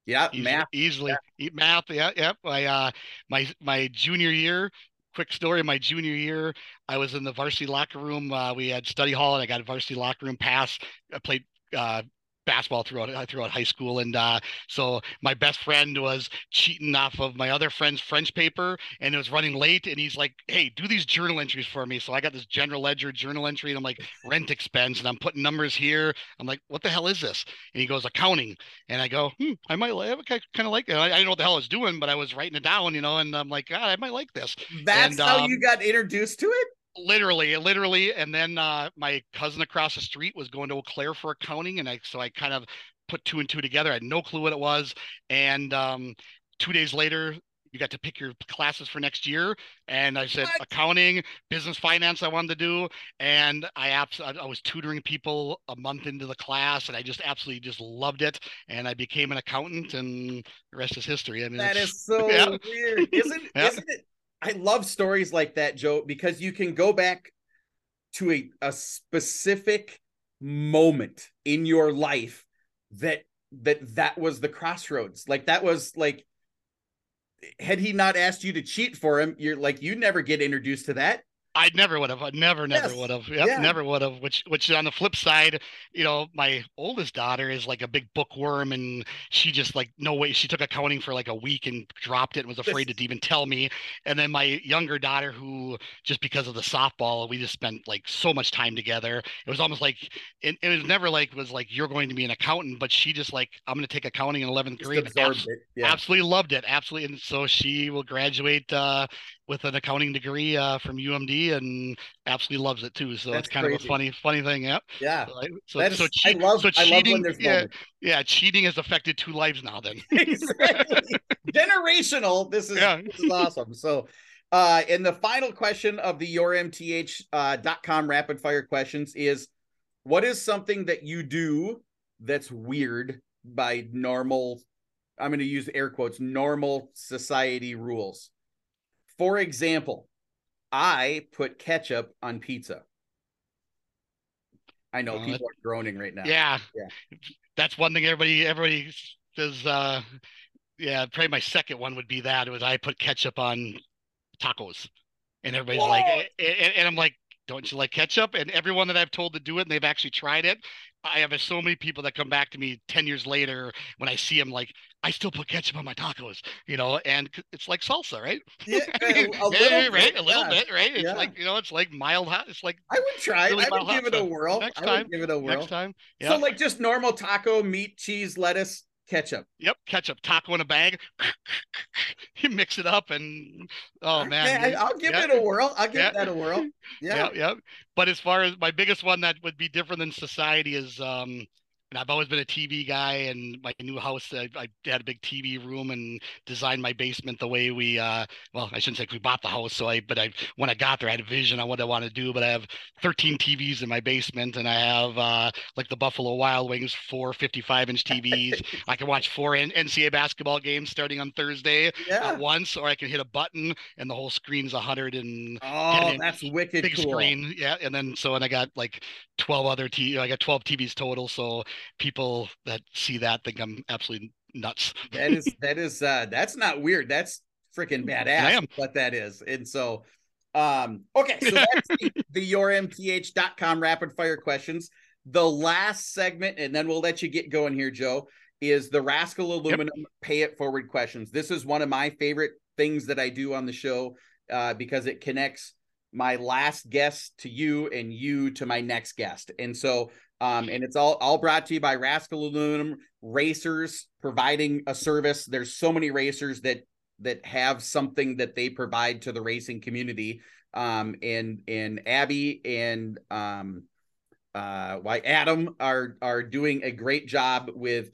[0.06, 0.68] Yeah, Easily, math.
[0.72, 1.14] easily.
[1.40, 1.86] E- math.
[1.90, 2.34] Yeah, yeah.
[2.44, 2.92] My uh,
[3.30, 4.72] my my junior year.
[5.16, 5.64] Quick story.
[5.64, 6.54] My junior year,
[6.90, 8.32] I was in the varsity locker room.
[8.34, 10.78] Uh, we had study hall, and I got a varsity locker room pass.
[11.14, 11.46] I played
[11.76, 12.04] uh,
[12.46, 17.20] basketball throughout uh, throughout high school, and uh, so my best friend was cheating off
[17.20, 19.88] of my other friend's French paper, and it was running late.
[19.88, 22.82] And he's like, "Hey, do these journal entries for me." So I got this general
[22.82, 26.14] ledger journal entry, and I'm like, rent expense, and I'm putting numbers here.
[26.40, 28.56] I'm like, "What the hell is this?" And he goes, "Accounting."
[28.90, 30.94] And I go, hmm, I might like, I kind of like it.
[30.94, 32.64] I, I didn't know what the hell I was doing, but I was writing it
[32.64, 34.56] down, you know, and I'm like, God, I might like this.
[34.84, 36.68] That's and, how um, you got introduced to it.
[36.98, 38.14] Literally, literally.
[38.14, 41.80] And then uh, my cousin across the street was going to Eau Claire for accounting,
[41.80, 42.64] and I so I kind of
[43.08, 43.90] put two and two together.
[43.92, 44.94] I had no clue what it was,
[45.30, 46.16] and um,
[46.60, 47.36] two days later.
[47.72, 49.54] You got to pick your classes for next year,
[49.90, 50.62] and I said What?
[50.72, 52.24] accounting, business, finance.
[52.24, 52.88] I wanted to do,
[53.20, 57.20] and I abs- I was tutoring people a month into the class, and I just
[57.26, 58.40] absolutely just loved it,
[58.70, 61.44] and I became an accountant, and the rest is history.
[61.44, 62.56] I mean, That it's- so yeah.
[62.66, 63.68] weird, isn't Yeah.
[63.68, 64.06] isn't it?
[64.46, 67.32] I love stories like that, Joe, because you can go back
[68.14, 70.00] to a, a specific
[70.40, 72.46] moment in your life
[72.98, 73.24] that
[73.64, 75.28] that that was the crossroads.
[75.28, 76.28] Like that was like
[77.60, 80.86] had he not asked you to cheat for him, you're like you never get introduced
[80.86, 81.24] to that.
[81.58, 82.22] I never would have.
[82.22, 82.98] I never, never Yes.
[82.98, 83.28] would have.
[83.30, 83.58] Yep, Yeah.
[83.60, 84.20] never would have.
[84.20, 85.62] Which, which on the flip side,
[85.94, 90.14] you know, my oldest daughter is like a big bookworm, and she just like no
[90.16, 90.34] way.
[90.34, 93.04] She took accounting for like a week and dropped it, and was afraid This- to
[93.06, 93.70] even tell me.
[94.06, 98.04] And then my younger daughter, who just because of the softball, we just spent like
[98.06, 99.20] so much time together.
[99.20, 99.98] It was almost like
[100.42, 103.14] it, it was never like was like you're going to be an accountant, but she
[103.14, 105.08] just like I'm going to take accounting in 11th grade.
[105.18, 105.48] Abs-
[105.78, 105.88] Yeah.
[105.92, 106.66] Absolutely loved it.
[106.68, 108.72] Absolutely, and so she will graduate.
[108.74, 109.08] uh
[109.48, 113.16] with an accounting degree uh, from UMD and absolutely loves it too.
[113.18, 114.64] So That's it's kind of a funny, funny thing.
[114.64, 114.80] Yeah.
[115.00, 115.26] Yeah.
[115.26, 117.66] So, so, so, I cheat, love so I love cheating, yeah,
[118.02, 119.80] yeah, cheating has affected two lives now.
[119.82, 120.02] Then.
[120.12, 121.02] exactly.
[121.54, 122.50] Generational.
[122.50, 123.02] This is Yeah.
[123.06, 123.74] this is awesome.
[123.74, 124.08] So
[124.52, 129.48] uh and the final question of the yourmth uh, dot com rapid fire questions is
[130.04, 131.82] what is something that you do
[132.20, 134.62] that's weird by normal
[135.20, 138.30] I'm going to use air quotes normal society rules.
[139.18, 140.08] For example,
[140.72, 142.84] I put ketchup on pizza.
[144.94, 146.24] I know Oh, people are groaning right now.
[146.26, 146.60] Yeah.
[146.74, 147.18] Yeah.
[147.58, 148.94] That's one thing everybody everybody
[149.36, 150.02] says uh
[150.78, 153.76] yeah, probably my second one would be that was I put ketchup on
[154.42, 154.88] tacos.
[155.44, 156.06] And everybody's like
[156.40, 157.14] and, and I'm like,
[157.48, 158.34] don't you like ketchup?
[158.34, 160.58] And everyone that I've told to do it and they've actually tried it,
[161.04, 164.16] I have so many people that come back to me 10 years later when I
[164.16, 164.74] see them like,
[165.04, 166.38] I still put ketchup on my tacos,
[166.68, 168.42] you know, and it's like salsa, right?
[168.66, 170.50] Yeah, a, a Yeah, little right, bit, a little yeah.
[170.50, 170.96] bit, right?
[170.96, 171.14] It's Yeah.
[171.14, 172.46] like, you know, it's like mild hot.
[172.50, 173.50] It's like I would try.
[173.50, 174.60] Really I would give it a whirl.
[174.62, 175.04] Next I time.
[175.04, 175.60] would give it a whirl.
[175.60, 175.94] next time.
[176.20, 176.30] Yeah.
[176.30, 179.46] So like just normal taco, meat, cheese, lettuce, ketchup.
[179.60, 181.00] Yep, ketchup, taco in a bag.
[182.38, 183.70] you mix it up, and
[184.02, 185.74] oh man, Okay, you- I, will give yeah, it a whirl.
[185.78, 186.12] I'll give Yeah.
[186.12, 186.66] that a whirl.
[187.02, 187.16] Yeah.
[187.16, 187.54] yeah, yeah.
[187.96, 191.46] But as far as my biggest one that would be different than society is, um,
[191.96, 195.04] and I've always been a TV guy, and my new house, I, I had a
[195.06, 199.08] big TV room and designed my basement the way we, uh, well, I shouldn't say
[199.14, 201.24] we bought the house, so I, but I, when I got there, I had a
[201.24, 202.34] vision on what I want to do.
[202.34, 202.68] But I have
[203.02, 207.32] 13 TVs in my basement, and I have uh, like the Buffalo Wild Wings, four
[207.32, 208.62] 55 inch TVs.
[208.90, 212.32] I can watch four N- NCAA basketball games starting on Thursday Yeah.
[212.32, 216.14] at once, or I can hit a button and the whole screen's hundred and Oh,
[216.20, 217.14] that's wicked big cool.
[217.14, 217.54] screen.
[217.58, 219.02] Yeah, and then so and I got like
[219.38, 220.18] 12 other T.
[220.18, 221.28] I got 12 TVs total.
[221.28, 221.64] So
[222.00, 224.94] people that see that think I'm absolutely nuts.
[225.12, 227.10] That is that is uh that's not weird.
[227.10, 227.42] That's
[227.78, 228.28] freaking badass.
[228.28, 228.68] I am.
[228.76, 229.42] What that is.
[229.46, 230.04] And so
[230.54, 234.90] um okay, so that's the, the yourmth.com rapid fire questions.
[235.28, 238.28] The last segment, and then we'll let you get going here, Joe,
[238.62, 241.32] is the Rascal Aluminum pay it forward questions.
[241.32, 244.18] This is one of my favorite things that I do on the show
[244.52, 245.74] uh, because it connects
[246.14, 249.52] my last guest to you and you to my next guest.
[249.60, 250.12] And so
[250.42, 255.46] um, and it's all all brought to you by Rascal Aluminum Racers providing a service.
[255.46, 256.84] There's so many racers that
[257.20, 260.42] that have something that they provide to the racing community.
[260.74, 263.84] Um, and and Abby and um,
[264.54, 268.10] uh, why Adam are are doing a great job with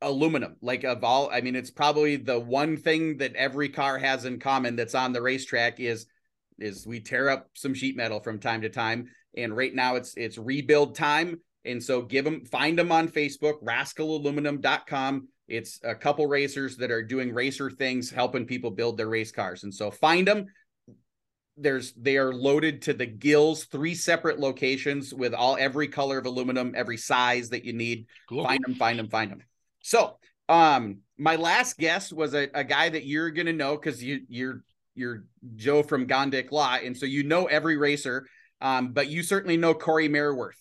[0.00, 0.56] aluminum.
[0.62, 4.38] Like of all, I mean, it's probably the one thing that every car has in
[4.38, 6.06] common that's on the racetrack is
[6.58, 9.08] is we tear up some sheet metal from time to time.
[9.36, 11.40] And right now it's it's rebuild time.
[11.68, 15.28] And so give them find them on Facebook, rascalaluminum.com.
[15.46, 19.64] It's a couple racers that are doing racer things, helping people build their race cars.
[19.64, 20.46] And so find them.
[21.56, 26.26] There's they are loaded to the gills, three separate locations with all every color of
[26.26, 28.06] aluminum, every size that you need.
[28.28, 28.44] Cool.
[28.44, 29.42] Find them, find them, find them.
[29.80, 34.20] So um my last guest was a, a guy that you're gonna know because you
[34.28, 34.62] you're
[34.94, 38.26] you're Joe from Gondik Law, and so you know every racer.
[38.60, 40.58] Um, but you certainly know Corey Merriworth.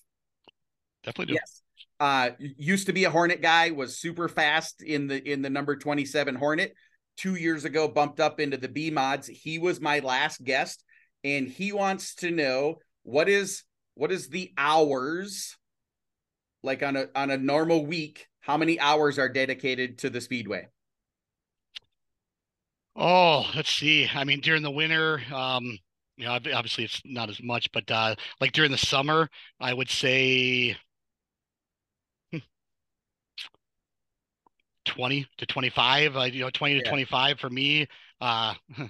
[1.07, 1.39] Definitely do.
[1.39, 1.61] Yes.
[2.01, 5.77] Uh, used to be a Hornet guy, was super fast in the in the number
[5.77, 6.73] 27 Hornet.
[7.15, 9.27] Two years ago, bumped up into the B mods.
[9.27, 10.83] He was my last guest,
[11.23, 13.63] and he wants to know what is
[13.95, 15.55] what is the hours
[16.61, 18.27] like on a on a normal week.
[18.41, 20.67] How many hours are dedicated to the speedway?
[22.97, 24.09] Oh, let's see.
[24.13, 25.79] I mean, during the winter, um,
[26.17, 29.29] you know, obviously it's not as much, but uh, like during the summer,
[29.59, 30.75] I would say
[34.87, 36.89] 20 to 25, uh, you know, 20 to Yeah.
[36.89, 37.87] 25 for me.
[38.19, 38.53] Uh,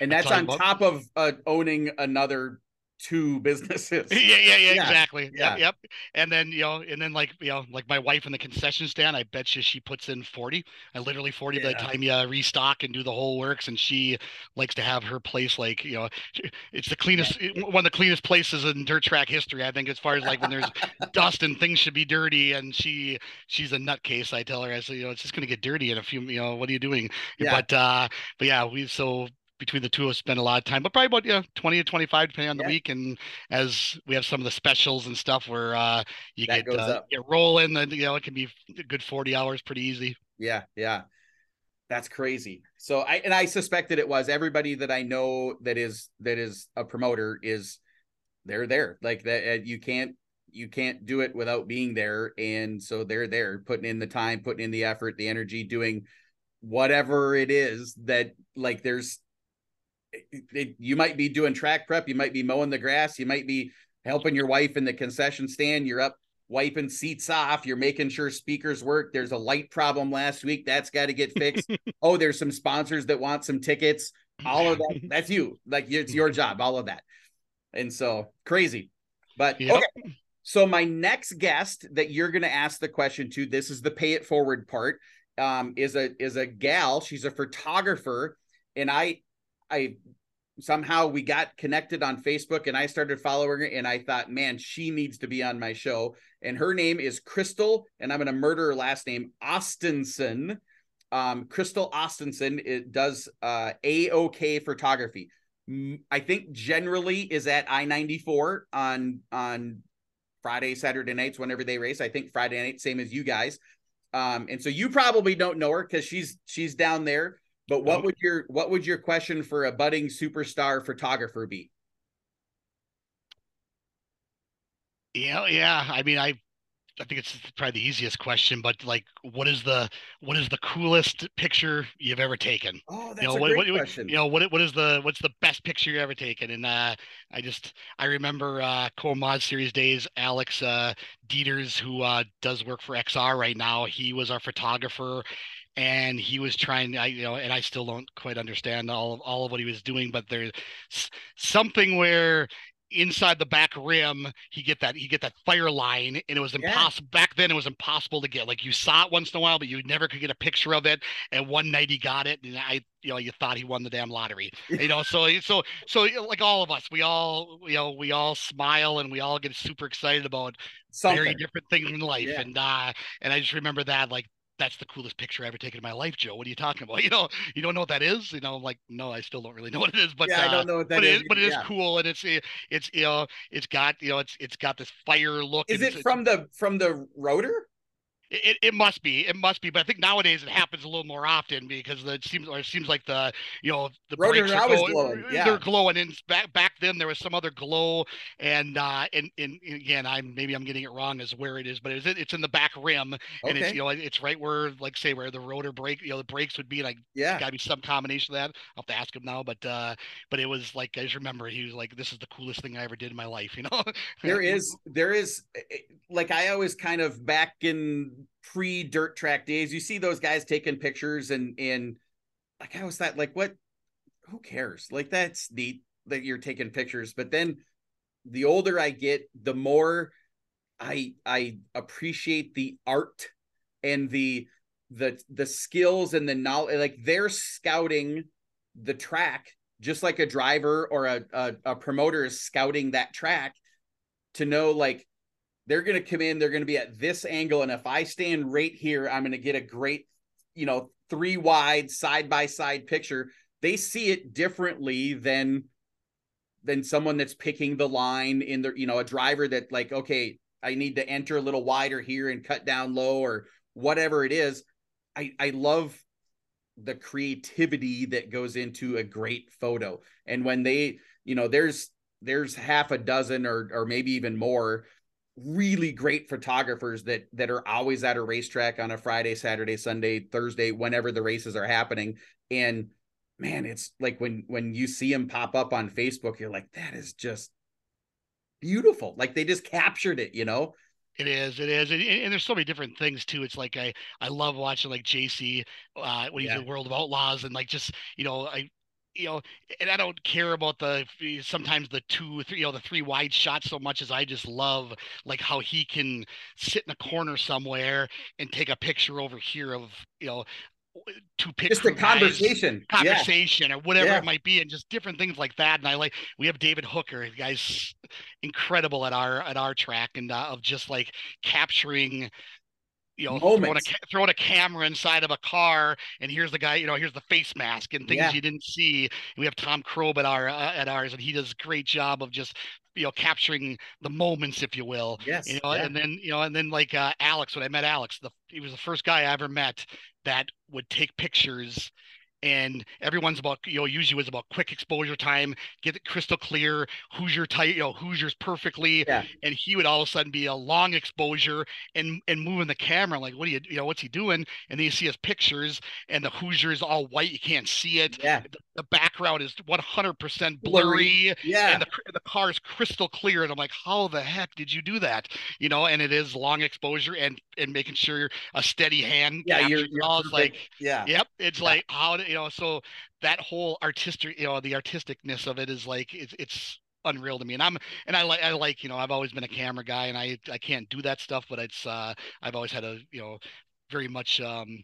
[0.00, 2.60] And That's on top of uh, owning another
[2.98, 4.10] two businesses.
[4.12, 5.30] yeah, yeah, yeah, Yeah, exactly.
[5.32, 5.56] yeah.
[5.56, 5.76] Yep, yep.
[6.14, 8.88] And then, you know, and then like, you know, like my wife in the concession
[8.88, 10.64] stand, I bet you she puts in 40.
[10.94, 13.68] I literally 40 by the time you restock and do the whole works.
[13.68, 14.18] And she
[14.54, 16.08] likes to have her place like, you know,
[16.72, 19.98] it's the cleanest, one of the cleanest places in dirt track history, I think, as
[19.98, 20.70] far as like when there's
[21.12, 22.52] dust and things should be dirty.
[22.52, 24.32] And she, she's a nutcase.
[24.32, 26.02] I tell her, I say, you know, it's just going to get dirty in a
[26.02, 27.10] few, you know, what are you doing?
[27.38, 27.50] Yeah.
[27.50, 29.28] But, uh, but yeah, we, so
[29.58, 31.78] between the two of us spend a lot of time, but probably about yeah, 20
[31.78, 32.68] to 25 depending on the Yeah.
[32.68, 32.88] week.
[32.88, 33.18] And
[33.50, 36.02] as we have some of the specials and stuff where uh
[36.36, 38.48] you That get uh, get rolling and you know it can be
[38.78, 40.16] a good 40 hours pretty easy.
[40.38, 41.02] Yeah, yeah.
[41.88, 42.62] That's crazy.
[42.78, 46.68] So I and I suspected it was everybody that I know that is that is
[46.76, 47.78] a promoter is
[48.44, 48.98] they're there.
[49.02, 50.16] Like that uh, you can't
[50.50, 54.40] you can't do it without being there and so they're there putting in the time,
[54.40, 56.06] putting in the effort, the energy doing
[56.60, 59.20] whatever it is that like there's
[60.52, 63.46] it, you might be doing track prep, you might be mowing the grass, you might
[63.46, 63.70] be
[64.04, 66.16] helping your wife in the concession stand, you're up
[66.48, 69.12] wiping seats off, you're making sure speakers work.
[69.12, 71.70] There's a light problem last week, that's got to get fixed.
[72.02, 74.12] oh, there's some sponsors that want some tickets.
[74.44, 75.58] All of that, that's you.
[75.66, 77.02] Like it's your job, all of that.
[77.72, 78.90] And so crazy.
[79.36, 79.76] But Yep.
[79.76, 80.16] okay.
[80.42, 83.90] So my next guest that you're going to ask the question to, this is the
[83.90, 85.00] pay it forward part,
[85.38, 87.00] um, is a is a gal.
[87.00, 88.38] She's a photographer,
[88.74, 89.22] and I
[89.70, 89.96] I
[90.60, 94.58] somehow we got connected on Facebook and I started following her and I thought, man,
[94.58, 96.16] she needs to be on my show.
[96.42, 100.58] And her name is Crystal, and I'm to murder her last name, Austinson.
[101.12, 105.30] Um, Crystal Austinson it does uh, AOK photography.
[106.10, 109.82] I think generally is at I 94 on on
[110.42, 112.00] Friday, Saturday nights, whenever they race.
[112.00, 113.58] I think Friday night, same as you guys.
[114.12, 117.40] Um, and so you probably don't know her because she's she's down there.
[117.68, 121.70] But what would your what would your question for a budding superstar photographer be?
[125.14, 125.84] Yeah, yeah.
[125.88, 126.34] I mean, I
[126.98, 129.88] I think it's probably the easiest question, but like, what is the
[130.20, 132.80] what is the coolest picture you've ever taken?
[132.88, 134.08] Oh, that's you know, a what, great what, question.
[134.08, 136.50] You know, what what is the what's the best picture you've ever taken?
[136.50, 136.94] And uh,
[137.32, 140.08] I just I remember uh, Co-Mod Series days.
[140.16, 140.94] Alex uh,
[141.28, 145.22] Dieters, who uh, does work for XR right now, he was our photographer,
[145.76, 149.20] and he was trying I you know and I still don't quite understand all of
[149.20, 150.52] all of what he was doing but there's
[151.36, 152.48] something where
[152.92, 156.54] inside the back rim he get that he get that fire line and it was
[156.54, 157.20] impossible yeah.
[157.20, 159.58] back then it was impossible to get like you saw it once in a while
[159.58, 161.02] but you never could get a picture of it
[161.32, 163.90] and one night he got it and I you know you thought he won the
[163.90, 167.90] damn lottery you know so so so like all of us we all you know
[167.90, 170.54] we all smile and we all get super excited about
[170.92, 171.24] Something.
[171.24, 172.40] very different things in life yeah.
[172.40, 174.26] and uh and I just remember that like
[174.58, 176.34] that's the coolest picture I ever taken in my life, Joe.
[176.34, 176.96] What are you talking about?
[177.06, 178.32] You know, you don't know what that is.
[178.32, 180.12] You know, I'm like no, I still don't really know what it is.
[180.14, 181.20] But yeah, uh, I don't know what that but is.
[181.20, 181.62] It, but it is yeah.
[181.64, 185.44] cool, and it's it's you know, it's got you know, it's it's got this fire
[185.44, 185.70] look.
[185.70, 187.68] Is it from the from the rotor?
[188.28, 191.04] It, it must be it must be but i think nowadays it happens a little
[191.04, 194.66] more often because it seems or it seems like the you know the brakes are
[194.66, 195.44] glowing, glowing yeah.
[195.44, 198.04] they're glowing and back back then there was some other glow
[198.40, 201.78] and uh and, and again i'm maybe i'm getting it wrong as where it is
[201.78, 203.14] but it's it's in the back rim
[203.44, 206.18] and it's you know it's right where like say where the rotor brake you know
[206.18, 207.38] the brakes would be like yeah.
[207.38, 208.56] gotta be some combination of that.
[208.76, 209.94] I'll have to ask him now but uh
[210.32, 212.76] but it was like i just remember he was like this is the coolest thing
[212.76, 213.82] i ever did in my life you know?
[214.22, 215.76] There is there is eh, eh,
[216.10, 218.10] like i always kind of back in
[218.42, 221.96] pre dirt track days, you see those guys taking pictures and and
[222.60, 223.54] like I was thought like what
[224.28, 224.88] who cares?
[224.90, 227.14] Like that's neat that you're taking pictures.
[227.14, 227.58] But then
[228.24, 230.10] the older I get, the more
[230.80, 233.28] I I appreciate the art
[233.82, 234.46] and the
[234.90, 238.24] the the skills and the knowledge like they're scouting
[238.80, 239.50] the track
[239.80, 243.54] just like a driver or a, a, a promoter is scouting that track
[244.34, 245.06] to know like
[245.66, 247.62] they're going to come in, they're going to be at this angle.
[247.62, 250.06] And if I stand right here, I'm going to get a great,
[250.54, 253.30] you know, three wide side by side picture.
[253.62, 255.64] They see it differently than
[256.64, 260.38] than someone that's picking the line in the, you know, a driver that like, okay,
[260.62, 264.32] I need to enter a little wider here and cut down low or whatever it
[264.32, 264.64] is.
[265.14, 265.96] I, I love
[266.76, 270.00] the creativity that goes into a great photo.
[270.26, 271.90] And when they, you know, there's
[272.22, 274.86] there's half a dozen or or maybe even more
[275.36, 280.20] really great photographers that that are always at a racetrack on a Friday, Saturday, Sunday,
[280.20, 282.16] Thursday, whenever the races are happening.
[282.50, 282.88] And
[283.38, 286.94] man, it's like when when you see them pop up on Facebook, you're like, that
[286.94, 287.50] is just
[288.60, 289.14] beautiful.
[289.16, 290.74] Like they just captured it, you know.
[291.18, 293.42] It is, it is, and, and, there's so many different things too.
[293.42, 295.64] It's like I, I love watching like JC
[295.96, 296.58] uh, when he's yeah.
[296.58, 298.68] in World of Outlaws, and like just you know, I
[299.16, 299.40] you know,
[299.80, 301.04] and I don't care about the
[301.42, 304.46] sometimes the two, three, you know, the three wide shots so much as I just
[304.46, 304.92] love
[305.24, 306.24] like how he can
[306.56, 308.08] sit in a corner somewhere
[308.38, 309.90] and take a picture over here of
[310.20, 310.44] you know
[311.38, 313.76] to pick just a conversation conversation yeah.
[313.76, 314.18] or whatever yeah.
[314.18, 316.84] it might be and just different things like that and i like we have david
[316.84, 317.94] hooker guy's
[318.42, 321.12] incredible at our at our track and uh, of just like
[321.42, 322.30] capturing
[323.16, 326.76] you know, throwing a, throwing a camera inside of a car, and here's the guy,
[326.76, 328.32] you know, here's the face mask and things yeah.
[328.32, 329.04] you didn't see.
[329.04, 331.86] And we have Tom Krob at our uh, at ours, and he does a great
[331.86, 332.56] job of just
[332.94, 335.18] you know capturing the moments, if you will.
[335.26, 335.48] Yes.
[335.48, 335.84] You know, yeah.
[335.84, 338.60] and then you know, and then like uh, Alex, when I met Alex, the he
[338.60, 339.84] was the first guy I ever met
[340.24, 341.90] that would take pictures
[342.42, 346.86] and everyone's about you know usually was about quick exposure time get it crystal clear
[347.12, 349.24] Hoosier tight you know Hoosiers perfectly yeah.
[349.42, 351.64] and he would all of a sudden be a long exposure
[351.94, 354.44] and and moving the camera like what do you you know what's he doing?
[354.68, 358.22] And then you see his pictures and the Hoosiers all white you can't see it.
[358.22, 358.40] Yeah.
[358.40, 361.72] The, the background is 100% blurry yeah.
[361.72, 364.82] and the, the car is crystal clear and I'm like how the heck did you
[364.82, 365.28] do that?
[365.58, 369.44] You know and it is long exposure and and making sure you're a steady hand
[369.46, 371.04] yeah you're, you're like yeah.
[371.06, 371.64] yep it's yeah.
[371.64, 372.80] like how to, you know so
[373.22, 377.44] that whole artistic you know the artisticness of it is like it's it's unreal to
[377.44, 379.84] me and i'm and i like i like you know i've always been a camera
[379.84, 382.12] guy and i i can't do that stuff but it's uh
[382.42, 383.38] i've always had a you know
[383.90, 384.82] very much um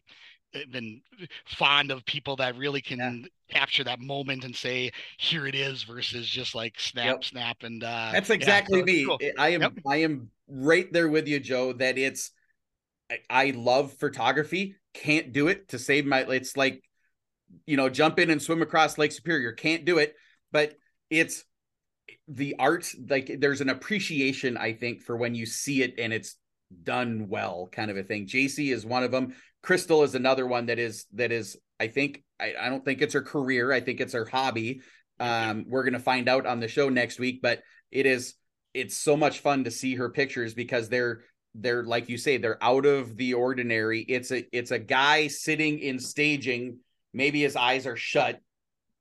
[0.71, 1.01] been
[1.47, 3.59] fond of people that really can yeah.
[3.59, 7.25] capture that moment and say here it is versus just like snap yep.
[7.25, 9.19] snap and uh that's exactly yeah, so me cool.
[9.39, 9.73] i am yep.
[9.87, 12.33] i am right there with you joe that it's
[13.11, 16.83] I, I love photography can't do it to save my it's like
[17.67, 19.53] you know jump in and swim across lake superior.
[19.53, 20.15] Can't do it
[20.53, 20.75] but
[21.11, 21.45] it's
[22.29, 26.37] the art like there's an appreciation i think for when you see it and it's
[26.83, 28.27] done well kind of a thing.
[28.27, 29.35] Jc is one of them.
[29.63, 33.15] Crystal is another one that is that is i think i, I don't think it's
[33.15, 33.73] her career.
[33.73, 34.81] I think it's her hobby.
[35.21, 38.35] Um we're gonna find out on the show next week but it is
[38.73, 41.25] it's so much fun to see her pictures because they're
[41.55, 44.01] they're like you say they're out of the ordinary.
[44.01, 46.79] It's a it's a guy sitting in staging
[47.13, 48.41] maybe his eyes are shut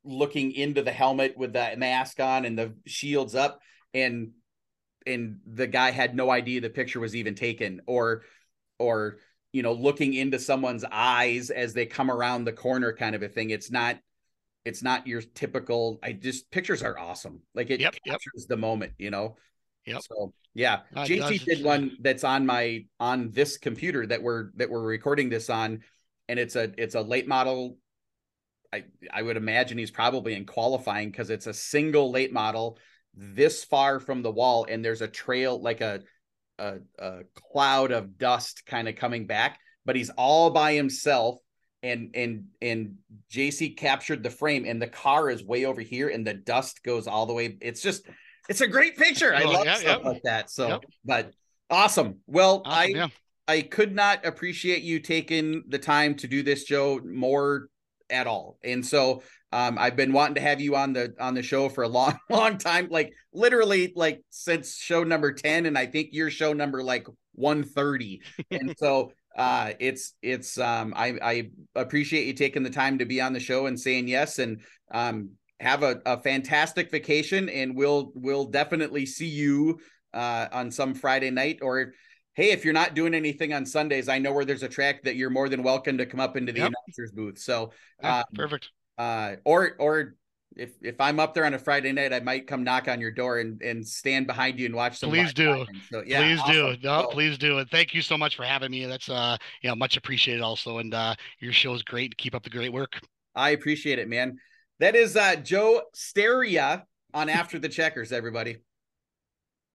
[0.03, 3.59] looking into the helmet with the mask on and the shields up
[3.93, 4.31] and
[5.05, 8.23] and the guy had no idea the picture was even taken or
[8.79, 9.17] or
[9.53, 13.29] you know looking into someone's eyes as they come around the corner kind of a
[13.29, 13.49] thing.
[13.49, 13.97] It's not
[14.63, 17.41] it's not your typical i just pictures are awesome.
[17.55, 18.47] Like it yep, captures yep.
[18.47, 19.37] the moment you know?
[19.85, 20.81] Yeah so yeah.
[20.95, 25.29] Uh, jt did one that's on my on this computer that we're that we're recording
[25.29, 25.81] this on
[26.27, 27.77] and it's a it's a late model
[28.73, 32.77] I, I would imagine he's probably in qualifying because it's a single late model
[33.13, 36.01] this far from the wall and there's a trail like a
[36.59, 37.19] a, a
[37.51, 41.39] cloud of dust kind of coming back but he's all by himself
[41.83, 42.95] and and and
[43.31, 47.07] JC captured the frame and the car is way over here and the dust goes
[47.07, 48.05] all the way it's just
[48.47, 50.09] it's a great picture I oh, love yeah, stuff yeah.
[50.09, 51.31] like that so but
[51.69, 53.11] awesome well awesome, I.
[53.47, 57.67] I could not appreciate you taking the time to do this Joe more
[58.11, 58.57] at all.
[58.63, 61.83] And so um, I've been wanting to have you on the on the show for
[61.83, 66.29] a long, long time, like literally like since show number 10, and I think your
[66.29, 68.21] show number like 130.
[68.51, 73.21] and so uh it's it's um I I appreciate you taking the time to be
[73.21, 74.61] on the show and saying yes and
[74.93, 75.31] um
[75.61, 79.79] have a, a fantastic vacation and we'll we'll definitely see you
[80.13, 81.93] uh on some Friday night or
[82.33, 85.15] hey, if you're not doing anything on Sundays, I know where there's a track that
[85.15, 86.71] you're more than welcome to come up into the yep.
[86.71, 87.39] announcers booth.
[87.39, 87.71] So
[88.01, 88.69] yeah, um, perfect.
[88.97, 90.15] Uh, or or
[90.55, 93.11] if if I'm up there on a Friday night, I might come knock on your
[93.11, 95.09] door and and stand behind you and watch some.
[95.09, 95.65] Please do.
[95.89, 96.53] So, yeah, please awesome.
[96.53, 96.77] do.
[96.83, 97.57] No, so, please do.
[97.59, 98.85] And thank you so much for having me.
[98.85, 100.79] That's uh, you know, much appreciated also.
[100.79, 102.17] And uh, your show is great.
[102.17, 102.99] Keep up the great work.
[103.33, 104.37] I appreciate it, man.
[104.79, 108.57] That is uh Joe Stariha on After the Checkers, everybody.